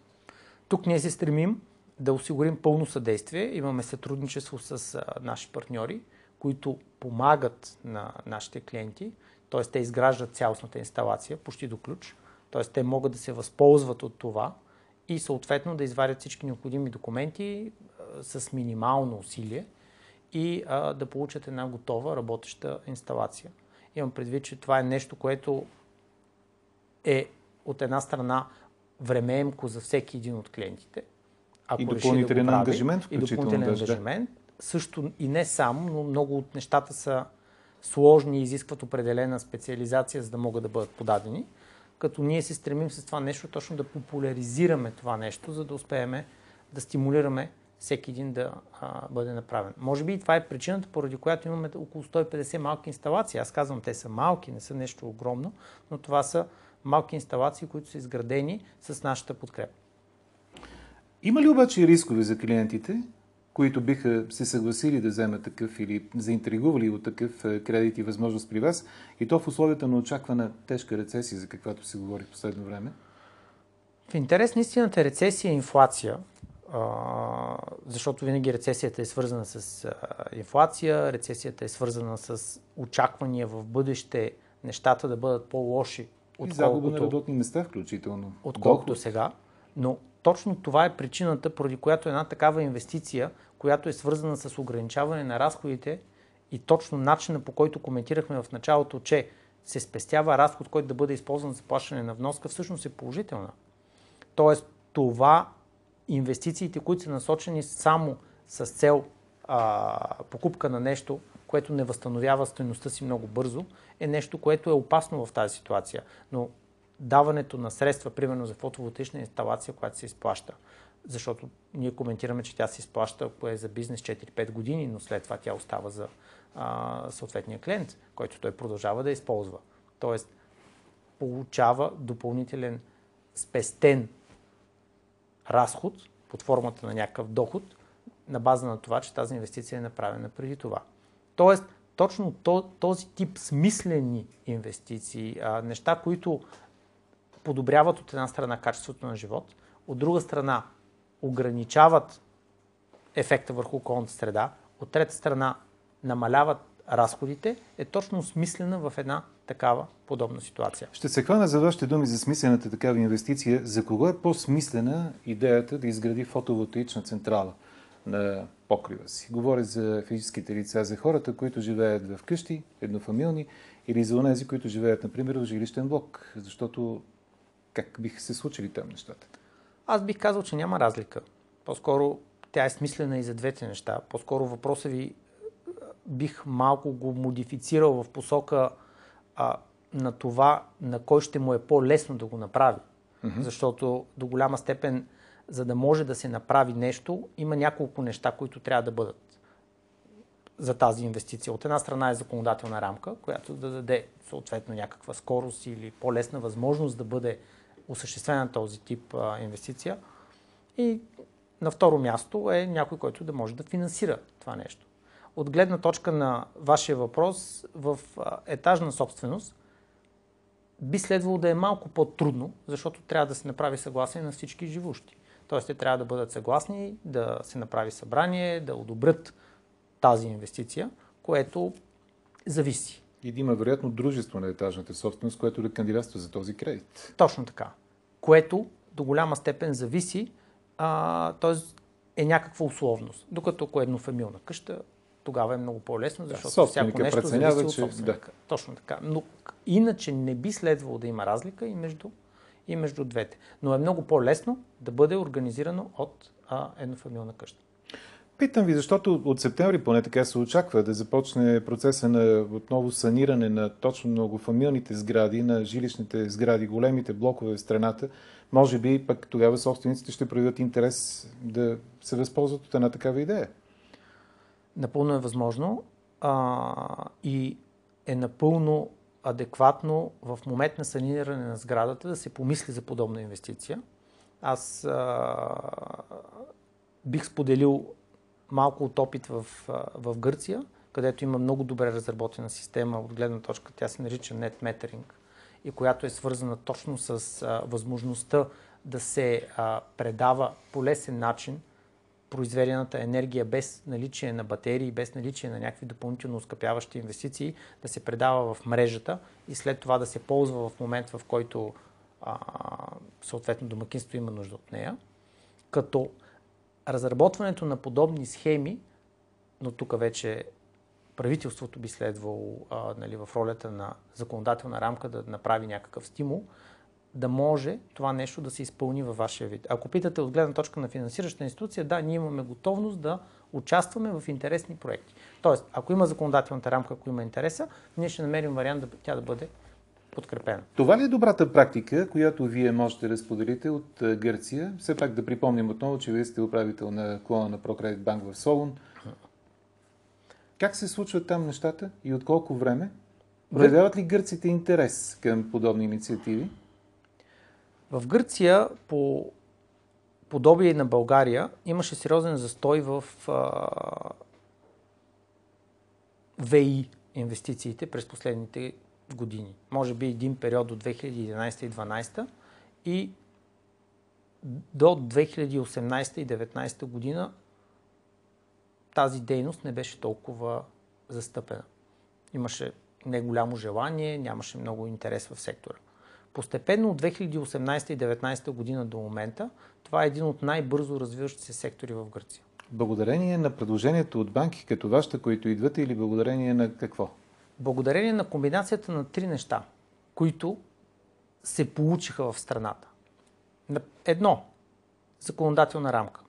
Тук 0.68 0.86
ние 0.86 0.98
се 0.98 1.10
стремим 1.10 1.60
да 2.00 2.12
осигурим 2.12 2.56
пълно 2.56 2.86
съдействие. 2.86 3.56
Имаме 3.56 3.82
сътрудничество 3.82 4.58
с 4.58 5.00
наши 5.22 5.48
партньори, 5.52 6.00
които 6.38 6.78
помагат 7.00 7.78
на 7.84 8.12
нашите 8.26 8.60
клиенти 8.60 9.12
т.е. 9.50 9.62
те 9.62 9.78
изграждат 9.78 10.36
цялостната 10.36 10.78
инсталация 10.78 11.36
почти 11.36 11.68
до 11.68 11.76
ключ, 11.76 12.16
т.е. 12.50 12.62
те 12.62 12.82
могат 12.82 13.12
да 13.12 13.18
се 13.18 13.32
възползват 13.32 14.02
от 14.02 14.14
това 14.18 14.54
и 15.08 15.18
съответно 15.18 15.76
да 15.76 15.84
извадят 15.84 16.20
всички 16.20 16.46
необходими 16.46 16.90
документи 16.90 17.72
а, 18.00 18.22
с 18.24 18.52
минимално 18.52 19.18
усилие 19.18 19.66
и 20.32 20.64
а, 20.66 20.94
да 20.94 21.06
получат 21.06 21.48
една 21.48 21.66
готова 21.66 22.16
работеща 22.16 22.78
инсталация. 22.86 23.50
Имам 23.96 24.10
предвид, 24.10 24.44
че 24.44 24.56
това 24.56 24.78
е 24.78 24.82
нещо, 24.82 25.16
което 25.16 25.66
е 27.04 27.28
от 27.64 27.82
една 27.82 28.00
страна 28.00 28.46
времеемко 29.00 29.68
за 29.68 29.80
всеки 29.80 30.16
един 30.16 30.36
от 30.36 30.48
клиентите, 30.48 31.02
Ако 31.68 31.82
и 31.82 31.84
допълнителен 31.84 32.46
да 32.46 32.52
прави, 32.52 32.60
ангажимент, 32.60 33.04
и 33.10 33.16
включително 33.16 33.42
допълнителен 33.42 33.74
даже, 33.74 33.86
да. 33.86 33.92
ангажимент. 33.92 34.30
Също 34.60 35.12
и 35.18 35.28
не 35.28 35.44
само, 35.44 35.92
но 35.92 36.02
много 36.02 36.38
от 36.38 36.54
нещата 36.54 36.92
са 36.92 37.24
сложни 37.82 38.38
и 38.38 38.42
изискват 38.42 38.82
определена 38.82 39.40
специализация, 39.40 40.22
за 40.22 40.30
да 40.30 40.38
могат 40.38 40.62
да 40.62 40.68
бъдат 40.68 40.90
подадени. 40.90 41.46
Като 41.98 42.22
ние 42.22 42.42
се 42.42 42.54
стремим 42.54 42.90
с 42.90 43.04
това 43.04 43.20
нещо 43.20 43.48
точно 43.48 43.76
да 43.76 43.84
популяризираме 43.84 44.90
това 44.90 45.16
нещо, 45.16 45.52
за 45.52 45.64
да 45.64 45.74
успеем 45.74 46.24
да 46.72 46.80
стимулираме 46.80 47.50
всеки 47.78 48.10
един 48.10 48.32
да 48.32 48.54
а, 48.80 49.08
бъде 49.10 49.32
направен. 49.32 49.74
Може 49.78 50.04
би 50.04 50.12
и 50.12 50.20
това 50.20 50.36
е 50.36 50.48
причината, 50.48 50.88
поради 50.88 51.16
която 51.16 51.48
имаме 51.48 51.70
около 51.74 52.04
150 52.04 52.58
малки 52.58 52.90
инсталации. 52.90 53.40
Аз 53.40 53.52
казвам, 53.52 53.80
те 53.80 53.94
са 53.94 54.08
малки, 54.08 54.52
не 54.52 54.60
са 54.60 54.74
нещо 54.74 55.08
огромно, 55.08 55.52
но 55.90 55.98
това 55.98 56.22
са 56.22 56.46
малки 56.84 57.14
инсталации, 57.14 57.68
които 57.68 57.88
са 57.88 57.98
изградени 57.98 58.64
с 58.80 59.02
нашата 59.02 59.34
подкрепа. 59.34 59.72
Има 61.22 61.42
ли 61.42 61.48
обаче 61.48 61.86
рискове 61.86 62.22
за 62.22 62.38
клиентите, 62.38 63.02
които 63.58 63.80
биха 63.80 64.26
се 64.30 64.44
съгласили 64.44 65.00
да 65.00 65.08
вземат 65.08 65.42
такъв 65.42 65.80
или 65.80 66.08
заинтригували 66.16 66.90
от 66.90 67.02
такъв 67.02 67.44
е, 67.44 67.60
кредит 67.60 67.98
и 67.98 68.02
възможност 68.02 68.50
при 68.50 68.60
вас, 68.60 68.84
и 69.20 69.28
то 69.28 69.38
в 69.38 69.48
условията 69.48 69.88
на 69.88 69.96
очаквана 69.96 70.50
тежка 70.66 70.98
рецесия, 70.98 71.38
за 71.38 71.46
каквато 71.46 71.84
се 71.84 71.98
говори 71.98 72.24
в 72.24 72.30
последно 72.30 72.64
време? 72.64 72.92
В 74.08 74.14
интерес 74.14 74.54
на 74.54 74.60
истината 74.60 75.04
рецесия 75.04 75.50
и 75.52 75.54
инфлация, 75.54 76.16
а, 76.72 76.80
защото 77.86 78.24
винаги 78.24 78.52
рецесията 78.52 79.02
е 79.02 79.04
свързана 79.04 79.44
с 79.44 79.90
инфлация, 80.36 81.12
рецесията 81.12 81.64
е 81.64 81.68
свързана 81.68 82.18
с 82.18 82.60
очаквания 82.76 83.46
в 83.46 83.64
бъдеще 83.64 84.32
нещата 84.64 85.08
да 85.08 85.16
бъдат 85.16 85.48
по-лоши, 85.48 86.08
И 86.46 86.50
загуба 86.50 86.90
на 86.90 87.00
работни 87.00 87.34
места 87.34 87.64
включително. 87.64 88.32
отколкото 88.44 88.86
Доход. 88.86 89.02
сега. 89.02 89.32
Но 89.76 89.96
точно 90.22 90.56
това 90.56 90.84
е 90.84 90.96
причината, 90.96 91.50
поради 91.50 91.76
която 91.76 92.08
една 92.08 92.24
такава 92.24 92.62
инвестиция, 92.62 93.30
която 93.58 93.88
е 93.88 93.92
свързана 93.92 94.36
с 94.36 94.58
ограничаване 94.58 95.24
на 95.24 95.40
разходите 95.40 96.00
и 96.52 96.58
точно 96.58 96.98
начина 96.98 97.40
по 97.40 97.52
който 97.52 97.78
коментирахме 97.78 98.42
в 98.42 98.52
началото, 98.52 99.00
че 99.00 99.28
се 99.64 99.80
спестява 99.80 100.38
разход, 100.38 100.68
който 100.68 100.88
да 100.88 100.94
бъде 100.94 101.14
използван 101.14 101.52
за 101.52 101.62
плащане 101.62 102.02
на 102.02 102.14
вноска, 102.14 102.48
всъщност 102.48 102.86
е 102.86 102.88
положителна. 102.88 103.50
Тоест, 104.34 104.66
това 104.92 105.48
инвестициите, 106.08 106.80
които 106.80 107.02
са 107.02 107.10
насочени 107.10 107.62
само 107.62 108.16
с 108.46 108.66
цел 108.66 109.04
а, 109.44 109.98
покупка 110.30 110.68
на 110.68 110.80
нещо, 110.80 111.20
което 111.46 111.72
не 111.72 111.84
възстановява 111.84 112.46
стоеността 112.46 112.90
си 112.90 113.04
много 113.04 113.26
бързо, 113.26 113.64
е 114.00 114.06
нещо, 114.06 114.38
което 114.38 114.70
е 114.70 114.72
опасно 114.72 115.26
в 115.26 115.32
тази 115.32 115.56
ситуация. 115.56 116.02
Но 116.32 116.48
даването 117.00 117.58
на 117.58 117.70
средства, 117.70 118.10
примерно 118.10 118.46
за 118.46 118.54
фотоволтична 118.54 119.20
инсталация, 119.20 119.74
която 119.74 119.98
се 119.98 120.06
изплаща, 120.06 120.54
защото 121.08 121.48
ние 121.74 121.94
коментираме, 121.94 122.42
че 122.42 122.56
тя 122.56 122.66
се 122.66 122.80
изплаща, 122.80 123.24
ако 123.24 123.48
е 123.48 123.56
за 123.56 123.68
бизнес 123.68 124.00
4-5 124.00 124.50
години, 124.50 124.86
но 124.86 125.00
след 125.00 125.22
това 125.22 125.36
тя 125.36 125.54
остава 125.54 125.90
за 125.90 126.08
а, 126.54 127.06
съответния 127.10 127.58
клиент, 127.58 127.96
който 128.14 128.40
той 128.40 128.52
продължава 128.52 129.02
да 129.02 129.10
използва. 129.10 129.58
Тоест, 129.98 130.28
получава 131.18 131.92
допълнителен 131.98 132.80
спестен 133.34 134.08
разход 135.50 135.94
под 136.28 136.42
формата 136.42 136.86
на 136.86 136.94
някакъв 136.94 137.28
доход 137.28 137.62
на 138.28 138.40
база 138.40 138.66
на 138.66 138.80
това, 138.80 139.00
че 139.00 139.14
тази 139.14 139.34
инвестиция 139.34 139.78
е 139.78 139.82
направена 139.82 140.28
преди 140.28 140.56
това. 140.56 140.82
Тоест, 141.36 141.64
точно 141.96 142.34
този 142.80 143.08
тип 143.08 143.38
смислени 143.38 144.26
инвестиции, 144.46 145.40
неща, 145.64 146.00
които 146.04 146.40
подобряват 147.44 147.98
от 147.98 148.12
една 148.12 148.28
страна 148.28 148.60
качеството 148.60 149.06
на 149.06 149.16
живот, 149.16 149.54
от 149.86 149.98
друга 149.98 150.20
страна 150.20 150.64
ограничават 151.22 152.20
ефекта 153.14 153.52
върху 153.52 153.76
околната 153.76 154.12
среда, 154.12 154.52
от 154.80 154.90
трета 154.90 155.14
страна 155.14 155.56
намаляват 156.04 156.58
разходите, 156.92 157.56
е 157.78 157.84
точно 157.84 158.22
смислена 158.22 158.78
в 158.78 158.92
една 158.96 159.22
такава 159.46 159.86
подобна 160.06 160.40
ситуация. 160.40 160.88
Ще 160.92 161.08
се 161.08 161.22
хвана 161.22 161.48
за 161.48 161.60
вашите 161.60 161.86
думи 161.86 162.06
за 162.06 162.18
смислената 162.18 162.70
такава 162.70 162.98
инвестиция. 162.98 163.60
За 163.64 163.84
кого 163.84 164.08
е 164.08 164.18
по-смислена 164.18 165.12
идеята 165.26 165.78
да 165.78 165.86
изгради 165.86 166.24
фотоволтаична 166.24 167.02
централа 167.02 167.52
на 168.06 168.46
покрива 168.68 169.08
си? 169.08 169.28
Говоря 169.32 169.64
за 169.64 170.04
физическите 170.06 170.54
лица, 170.54 170.84
за 170.84 170.96
хората, 170.96 171.36
които 171.36 171.60
живеят 171.60 172.18
в 172.18 172.22
къщи, 172.22 172.62
еднофамилни, 172.80 173.46
или 173.88 174.04
за 174.04 174.16
онези, 174.16 174.46
които 174.46 174.68
живеят, 174.68 175.02
например, 175.04 175.36
в 175.36 175.44
жилищен 175.44 175.88
блок. 175.88 176.32
Защото 176.36 177.02
как 177.72 177.96
биха 178.00 178.20
се 178.20 178.34
случили 178.34 178.68
там 178.68 178.88
нещата? 178.88 179.26
Аз 179.90 180.02
бих 180.02 180.18
казал, 180.18 180.42
че 180.42 180.56
няма 180.56 180.80
разлика. 180.80 181.20
По-скоро 181.64 182.18
тя 182.52 182.64
е 182.64 182.70
смислена 182.70 183.18
и 183.18 183.22
за 183.22 183.34
двете 183.34 183.68
неща. 183.68 184.00
По-скоро 184.08 184.46
въпроса 184.46 184.88
ви 184.88 185.14
бих 186.06 186.46
малко 186.46 186.92
го 186.92 187.12
модифицирал 187.12 188.02
в 188.02 188.08
посока 188.08 188.70
а, 189.36 189.56
на 189.94 190.12
това, 190.12 190.64
на 190.80 190.98
кой 190.98 191.20
ще 191.20 191.38
му 191.38 191.54
е 191.54 191.58
по-лесно 191.58 192.16
да 192.16 192.26
го 192.26 192.36
направи. 192.36 192.80
Mm-hmm. 193.24 193.40
Защото 193.40 194.06
до 194.16 194.26
голяма 194.26 194.58
степен, 194.58 195.08
за 195.48 195.64
да 195.64 195.74
може 195.74 196.04
да 196.04 196.14
се 196.14 196.28
направи 196.28 196.72
нещо, 196.72 197.28
има 197.36 197.56
няколко 197.56 198.02
неща, 198.02 198.32
които 198.32 198.60
трябва 198.60 198.82
да 198.82 198.90
бъдат 198.90 199.38
за 200.58 200.74
тази 200.74 201.04
инвестиция. 201.04 201.52
От 201.52 201.64
една 201.64 201.78
страна 201.78 202.10
е 202.10 202.14
законодателна 202.14 202.82
рамка, 202.82 203.14
която 203.14 203.54
да 203.54 203.70
даде 203.70 204.06
съответно 204.28 204.74
някаква 204.74 205.14
скорост 205.14 205.66
или 205.66 205.90
по-лесна 205.90 206.40
възможност 206.40 206.98
да 206.98 207.04
бъде 207.04 207.38
осъществена 207.88 208.52
този 208.52 208.80
тип 208.80 209.14
а, 209.14 209.38
инвестиция. 209.40 209.98
И 210.78 211.00
на 211.60 211.70
второ 211.70 211.98
място 211.98 212.50
е 212.50 212.66
някой, 212.66 212.98
който 212.98 213.24
да 213.24 213.32
може 213.32 213.54
да 213.54 213.62
финансира 213.62 214.18
това 214.40 214.56
нещо. 214.56 214.86
От 215.36 215.50
гледна 215.50 215.78
точка 215.78 216.12
на 216.12 216.44
вашия 216.56 216.96
въпрос, 216.96 217.64
в 217.74 217.98
етажна 218.46 218.92
собственост 218.92 219.54
би 220.80 220.98
следвало 220.98 221.38
да 221.38 221.50
е 221.50 221.54
малко 221.54 221.88
по-трудно, 221.88 222.52
защото 222.66 223.00
трябва 223.00 223.26
да 223.26 223.34
се 223.34 223.48
направи 223.48 223.78
съгласие 223.78 224.22
на 224.22 224.32
всички 224.32 224.66
живущи. 224.66 225.16
Тоест, 225.48 225.66
те 225.66 225.74
трябва 225.74 225.98
да 225.98 226.04
бъдат 226.04 226.32
съгласни, 226.32 226.96
да 227.04 227.38
се 227.42 227.58
направи 227.58 227.90
събрание, 227.90 228.60
да 228.60 228.74
одобрят 228.74 229.34
тази 230.00 230.28
инвестиция, 230.28 230.90
което 231.22 231.72
зависи. 232.46 233.02
И 233.22 233.32
да 233.32 233.40
има 233.40 233.54
вероятно 233.54 233.90
дружество 233.90 234.40
на 234.40 234.48
етажната 234.48 234.94
собственост, 234.94 235.38
което 235.38 235.62
да 235.62 235.72
кандидатства 235.72 236.20
за 236.20 236.30
този 236.30 236.56
кредит. 236.56 237.14
Точно 237.16 237.44
така. 237.44 237.70
Което 238.28 238.66
до 238.92 239.04
голяма 239.04 239.36
степен 239.36 239.74
зависи, 239.74 240.32
т.е. 241.40 242.22
е 242.22 242.24
някаква 242.24 242.66
условност. 242.66 243.26
Докато 243.30 243.64
ако 243.64 243.80
е 243.80 243.82
еднофамилна 243.82 244.38
къща, 244.44 244.82
тогава 245.24 245.54
е 245.54 245.56
много 245.56 245.80
по-лесно, 245.80 246.26
защото 246.26 246.60
да, 246.60 246.66
всяко 246.66 247.02
нещо 247.02 247.26
зависи 247.26 247.64
от 247.64 247.72
собственика. 247.72 248.30
Да. 248.30 248.46
Точно 248.46 248.74
така. 248.74 248.98
Но 249.02 249.22
иначе 249.66 250.12
не 250.12 250.34
би 250.34 250.52
следвало 250.52 250.98
да 250.98 251.06
има 251.06 251.26
разлика 251.26 251.66
и 251.66 251.74
между, 251.74 252.10
и 252.66 252.76
между 252.76 253.04
двете. 253.04 253.38
Но 253.62 253.74
е 253.74 253.78
много 253.78 254.02
по-лесно 254.02 254.64
да 254.80 254.90
бъде 254.90 255.16
организирано 255.16 255.90
от 255.98 256.30
а, 256.48 256.70
еднофамилна 256.78 257.32
къща. 257.32 257.64
Питам 258.38 258.66
ви, 258.66 258.74
защото 258.74 259.22
от 259.24 259.40
септември 259.40 259.84
поне 259.84 260.02
така 260.02 260.24
се 260.24 260.38
очаква 260.38 260.82
да 260.82 260.94
започне 260.94 261.64
процеса 261.64 262.08
на 262.08 262.46
отново 262.52 262.90
саниране 262.90 263.48
на 263.48 263.68
точно 263.68 264.10
многофамилните 264.10 264.94
сгради, 264.94 265.42
на 265.42 265.64
жилищните 265.64 266.30
сгради, 266.30 266.66
големите 266.66 267.12
блокове 267.12 267.54
в 267.54 267.60
страната. 267.60 268.08
Може 268.52 268.78
би 268.78 269.06
пък 269.06 269.26
тогава 269.30 269.58
собствениците 269.58 270.12
ще 270.12 270.28
проявят 270.28 270.58
интерес 270.58 271.28
да 271.42 271.78
се 272.00 272.16
възползват 272.16 272.66
от 272.66 272.74
една 272.74 272.90
такава 272.90 273.20
идея. 273.20 273.48
Напълно 274.76 275.14
е 275.14 275.18
възможно 275.18 275.82
а, 276.20 276.74
и 277.24 277.56
е 278.06 278.14
напълно 278.14 278.90
адекватно 279.22 280.10
в 280.22 280.38
момент 280.46 280.78
на 280.78 280.84
саниране 280.84 281.44
на 281.44 281.56
сградата 281.56 282.08
да 282.08 282.16
се 282.16 282.28
помисли 282.28 282.72
за 282.72 282.82
подобна 282.82 283.22
инвестиция. 283.22 283.82
Аз 284.42 284.84
а, 284.84 285.46
бих 287.04 287.26
споделил 287.26 287.86
малко 288.50 288.84
от 288.84 288.98
опит 288.98 289.26
в, 289.26 289.46
в 289.94 290.18
Гърция, 290.18 290.64
където 290.92 291.24
има 291.24 291.38
много 291.38 291.64
добре 291.64 291.92
разработена 291.92 292.50
система 292.50 293.00
от 293.00 293.14
гледна 293.14 293.40
точка, 293.40 293.72
тя 293.76 293.88
се 293.88 294.02
нарича 294.02 294.34
Net 294.34 294.62
Metering 294.62 295.12
и 295.64 295.70
която 295.70 296.06
е 296.06 296.10
свързана 296.10 296.56
точно 296.56 296.98
с 296.98 297.42
а, 297.42 297.62
възможността 297.66 298.46
да 298.84 299.00
се 299.00 299.46
а, 299.56 299.80
предава 299.96 300.52
по 300.72 300.84
лесен 300.84 301.18
начин 301.18 301.60
произведената 302.30 303.02
енергия 303.02 303.44
без 303.44 303.82
наличие 303.86 304.32
на 304.32 304.44
батерии, 304.44 304.90
без 304.90 305.14
наличие 305.14 305.50
на 305.50 305.58
някакви 305.58 305.86
допълнително 305.86 306.36
ускъпяващи 306.36 306.98
инвестиции, 306.98 307.54
да 307.82 307.88
се 307.88 308.04
предава 308.04 308.54
в 308.54 308.66
мрежата 308.66 309.18
и 309.48 309.54
след 309.54 309.80
това 309.80 309.98
да 309.98 310.06
се 310.06 310.18
ползва 310.18 310.68
в 310.68 310.80
момент, 310.80 311.10
в 311.10 311.20
който 311.28 311.74
а, 312.22 312.38
съответно 313.22 313.68
домакинство 313.68 314.16
има 314.16 314.30
нужда 314.30 314.54
от 314.54 314.72
нея. 314.72 314.96
Като 315.70 316.10
разработването 316.88 317.64
на 317.64 317.76
подобни 317.76 318.26
схеми, 318.26 318.78
но 319.60 319.70
тук 319.70 319.98
вече 319.98 320.44
правителството 321.16 321.78
би 321.78 321.88
следвало 321.88 322.66
а, 322.70 322.94
нали, 322.98 323.16
в 323.16 323.28
ролята 323.36 323.70
на 323.70 323.94
законодателна 324.14 324.80
рамка 324.80 325.08
да 325.08 325.24
направи 325.26 325.66
някакъв 325.66 326.06
стимул, 326.06 326.44
да 327.14 327.28
може 327.28 327.78
това 327.94 328.12
нещо 328.12 328.40
да 328.40 328.50
се 328.50 328.62
изпълни 328.62 329.02
във 329.02 329.16
вашия 329.16 329.48
вид. 329.48 329.66
Ако 329.70 329.88
питате 329.88 330.20
от 330.20 330.30
гледна 330.30 330.54
точка 330.54 330.80
на 330.80 330.88
финансираща 330.88 331.44
институция, 331.44 331.84
да, 331.84 332.00
ние 332.00 332.14
имаме 332.14 332.42
готовност 332.42 333.00
да 333.00 333.18
участваме 333.52 334.20
в 334.20 334.28
интересни 334.28 334.76
проекти. 334.76 335.14
Тоест, 335.42 335.64
ако 335.72 335.92
има 335.92 336.06
законодателната 336.06 336.70
рамка, 336.70 336.94
ако 336.94 337.08
има 337.08 337.22
интереса, 337.22 337.68
ние 337.96 338.08
ще 338.08 338.22
намерим 338.22 338.54
вариант 338.54 338.80
да, 338.80 338.86
тя 339.02 339.14
да 339.14 339.20
бъде 339.20 339.48
подкрепена. 340.10 340.62
Това 340.76 340.98
ли 340.98 341.02
е 341.02 341.08
добрата 341.08 341.52
практика, 341.52 342.08
която 342.08 342.44
вие 342.44 342.72
можете 342.72 343.08
да 343.08 343.16
споделите 343.16 343.70
от 343.70 344.02
Гърция? 344.02 344.72
Все 344.78 344.94
пак 344.94 345.12
да 345.12 345.26
припомним 345.26 345.70
отново, 345.70 345.98
че 345.98 346.12
вие 346.12 346.24
сте 346.24 346.40
управител 346.40 346.90
на 346.90 347.20
клона 347.24 347.48
на 347.48 347.58
Прокредит 347.58 348.02
Банк 348.02 348.24
в 348.24 348.38
Солун. 348.38 348.72
Как 350.58 350.76
се 350.76 350.88
случват 350.88 351.26
там 351.26 351.46
нещата 351.46 351.90
и 352.04 352.14
от 352.14 352.24
колко 352.24 352.54
време? 352.54 352.90
Проявяват 353.54 353.96
ли 353.96 354.02
гърците 354.02 354.48
интерес 354.48 355.18
към 355.22 355.50
подобни 355.50 355.84
инициативи? 355.84 356.50
В 357.90 358.06
Гърция, 358.06 358.68
по 358.88 359.30
подобие 360.28 360.74
на 360.74 360.84
България, 360.84 361.50
имаше 361.66 361.94
сериозен 361.94 362.36
застой 362.36 362.80
в 362.80 363.04
а, 363.28 363.70
ВИ 366.38 366.90
инвестициите 367.14 367.86
през 367.86 368.08
последните 368.08 368.72
години. 369.14 369.54
Може 369.70 369.94
би 369.94 370.06
един 370.06 370.36
период 370.36 370.66
до 370.66 370.76
2011 370.76 371.64
и 371.64 371.70
2012 371.70 372.26
и 372.84 373.10
до 374.74 374.86
2018 374.86 376.18
и 376.18 376.26
2019 376.26 376.84
година 376.84 377.32
тази 378.94 379.20
дейност 379.20 379.64
не 379.64 379.72
беше 379.72 380.00
толкова 380.00 380.62
застъпена. 381.08 381.62
Имаше 382.34 382.72
не 383.06 383.20
голямо 383.20 383.56
желание, 383.56 384.18
нямаше 384.18 384.58
много 384.58 384.86
интерес 384.86 385.26
в 385.26 385.40
сектора. 385.40 385.76
Постепенно 386.32 386.90
от 386.90 387.02
2018 387.02 387.90
и 387.90 387.98
2019 387.98 388.50
година 388.50 388.84
до 388.84 388.98
момента 388.98 389.50
това 389.84 390.04
е 390.04 390.06
един 390.06 390.24
от 390.24 390.42
най-бързо 390.42 391.00
развиващите 391.00 391.44
се 391.44 391.52
сектори 391.52 391.92
в 391.92 392.04
Гърция. 392.04 392.44
Благодарение 392.70 393.38
на 393.38 393.50
предложението 393.50 394.20
от 394.20 394.30
банки 394.30 394.66
като 394.66 394.88
вашата, 394.88 395.18
които 395.18 395.48
идвате 395.48 395.82
или 395.82 395.94
благодарение 395.94 396.54
на 396.54 396.76
какво? 396.76 397.10
Благодарение 397.58 398.12
на 398.12 398.28
комбинацията 398.28 398.92
на 398.92 399.04
три 399.04 399.26
неща, 399.26 399.62
които 400.14 400.56
се 401.42 401.74
получиха 401.74 402.32
в 402.32 402.40
страната. 402.40 402.88
Едно, 404.04 404.44
законодателна 405.20 405.92
рамка. 405.92 406.20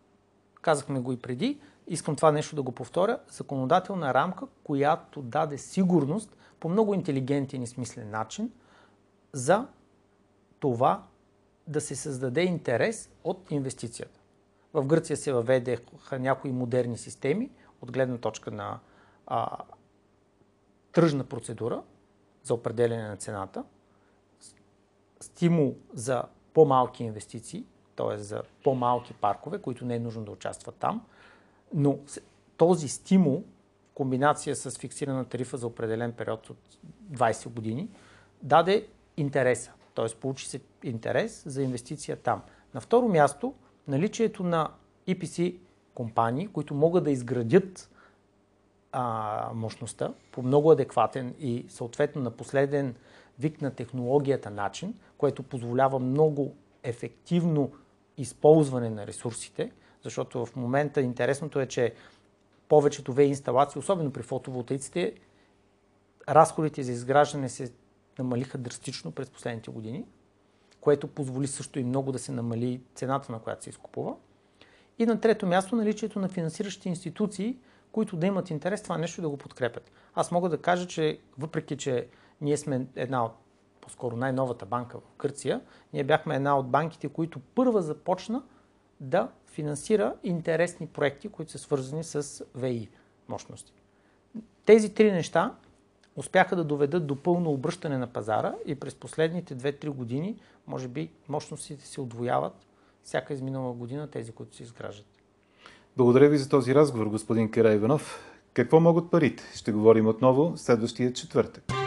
Казахме 0.62 1.00
го 1.00 1.12
и 1.12 1.20
преди, 1.20 1.60
искам 1.88 2.16
това 2.16 2.32
нещо 2.32 2.56
да 2.56 2.62
го 2.62 2.72
повторя. 2.72 3.20
Законодателна 3.30 4.14
рамка, 4.14 4.46
която 4.64 5.22
даде 5.22 5.58
сигурност 5.58 6.38
по 6.60 6.70
много 6.70 6.94
интелигентен 6.94 7.64
и 7.64 7.68
смислен 7.68 8.10
начин 8.10 8.52
за 9.34 9.68
това 10.60 11.04
да 11.68 11.82
се 11.82 11.96
създаде 11.96 12.44
интерес 12.44 13.10
от 13.24 13.52
инвестицията. 13.52 14.20
В 14.74 14.86
Гърция 14.86 15.18
се 15.18 15.34
въведеха 15.34 16.20
някои 16.20 16.52
модерни 16.52 16.98
системи 16.98 17.50
от 17.82 17.92
гледна 17.92 18.18
точка 18.18 18.52
на 18.52 18.80
а, 19.28 19.58
тръжна 20.92 21.24
процедура 21.24 21.84
за 22.44 22.54
определене 22.54 23.08
на 23.08 23.18
цената, 23.18 23.64
стимул 25.20 25.76
за 25.94 26.24
по-малки 26.54 27.04
инвестиции, 27.04 27.66
т.е. 27.96 28.18
за 28.18 28.44
по-малки 28.64 29.14
паркове, 29.14 29.62
които 29.62 29.86
не 29.86 29.96
е 29.96 30.00
нужно 30.00 30.24
да 30.24 30.32
участват 30.32 30.76
там, 30.76 31.06
но 31.74 32.00
този 32.58 32.88
стимул, 32.88 33.44
в 33.92 33.94
комбинация 33.94 34.56
с 34.56 34.72
фиксирана 34.72 35.26
тарифа 35.26 35.58
за 35.58 35.68
определен 35.68 36.14
период 36.14 36.50
от 36.50 36.58
20 37.12 37.50
години, 37.50 37.90
даде 38.44 38.88
интереса. 39.18 39.72
Т.е. 39.96 40.06
получи 40.22 40.48
се 40.48 40.62
интерес 40.84 41.44
за 41.46 41.64
инвестиция 41.64 42.18
там. 42.18 42.42
На 42.74 42.82
второ 42.82 43.08
място, 43.08 43.54
наличието 43.88 44.44
на 44.44 44.72
EPC 45.08 45.58
компании, 45.94 46.48
които 46.48 46.74
могат 46.74 47.04
да 47.04 47.12
изградят 47.12 47.90
а, 48.92 49.52
мощността 49.54 50.14
по 50.32 50.42
много 50.42 50.72
адекватен 50.72 51.36
и 51.40 51.66
съответно 51.70 52.22
на 52.22 52.32
последен 52.32 52.96
вик 53.40 53.62
на 53.62 53.72
технологията 53.72 54.50
начин, 54.50 54.94
което 55.18 55.44
позволява 55.44 56.00
много 56.00 56.56
ефективно 56.84 57.72
използване 58.18 58.90
на 58.90 59.08
ресурсите, 59.08 59.72
защото 60.04 60.46
в 60.46 60.56
момента 60.56 61.02
интересното 61.02 61.60
е, 61.60 61.68
че 61.68 61.94
повечето 62.68 63.14
ВЕ 63.14 63.24
инсталации, 63.24 63.80
особено 63.80 64.12
при 64.12 64.24
фотоволтаиците, 64.24 65.14
разходите 66.30 66.84
за 66.84 66.92
изграждане 66.92 67.50
се 67.50 67.74
намалиха 68.20 68.58
драстично 68.58 69.12
през 69.12 69.30
последните 69.30 69.72
години, 69.72 70.06
което 70.82 71.08
позволи 71.08 71.48
също 71.48 71.80
и 71.80 71.84
много 71.84 72.12
да 72.12 72.20
се 72.20 72.32
намали 72.32 72.82
цената, 72.96 73.32
на 73.32 73.40
която 73.40 73.64
се 73.64 73.70
изкупува. 73.70 74.16
И 75.00 75.06
на 75.06 75.20
трето 75.20 75.48
място 75.48 75.76
наличието 75.76 76.20
на 76.20 76.30
финансиращи 76.30 76.90
институции, 76.90 77.58
които 77.92 78.18
да 78.18 78.28
имат 78.28 78.50
интерес 78.50 78.84
това 78.84 78.98
нещо 78.98 79.22
да 79.22 79.30
го 79.30 79.38
подкрепят. 79.38 79.92
Аз 80.16 80.32
мога 80.32 80.50
да 80.50 80.62
кажа, 80.62 80.88
че 80.88 81.20
въпреки, 81.38 81.78
че 81.78 82.08
ние 82.42 82.58
сме 82.58 82.88
една 82.96 83.26
от 83.26 83.32
по-скоро 83.82 84.16
най-новата 84.16 84.66
банка 84.66 85.00
в 85.00 85.16
Гърция, 85.20 85.62
ние 85.94 86.04
бяхме 86.04 86.36
една 86.36 86.58
от 86.58 86.70
банките, 86.70 87.10
които 87.10 87.40
първа 87.40 87.82
започна 87.82 88.44
да 89.00 89.30
финансира 89.48 90.16
интересни 90.24 90.88
проекти, 90.88 91.30
които 91.30 91.52
са 91.52 91.58
свързани 91.58 92.04
с 92.04 92.46
ВИ 92.56 92.90
мощности. 93.28 93.74
Тези 94.66 94.94
три 94.94 95.12
неща 95.12 95.56
успяха 96.16 96.56
да 96.56 96.64
доведат 96.64 97.08
до 97.08 97.16
пълно 97.24 97.52
обръщане 97.52 97.98
на 97.98 98.08
пазара 98.08 98.56
и 98.66 98.76
през 98.76 98.96
последните 98.96 99.58
2-3 99.58 99.90
години, 99.90 100.40
може 100.68 100.88
би, 100.88 101.12
мощностите 101.28 101.88
се 101.88 102.02
отвояват 102.02 102.68
всяка 103.04 103.34
изминала 103.34 103.74
година 103.74 104.08
тези, 104.08 104.32
които 104.32 104.56
се 104.56 104.64
изграждат. 104.64 105.19
Благодаря 106.00 106.30
ви 106.30 106.38
за 106.38 106.50
този 106.50 106.76
разговор, 106.76 107.08
господин 107.08 107.52
Кара 107.52 107.74
Иванов. 107.74 108.20
Какво 108.54 108.80
могат 108.80 109.12
парите? 109.12 109.44
Ще 109.56 109.72
говорим 109.72 110.08
отново 110.08 110.54
следващия 110.56 111.14
четвъртък. 111.14 111.79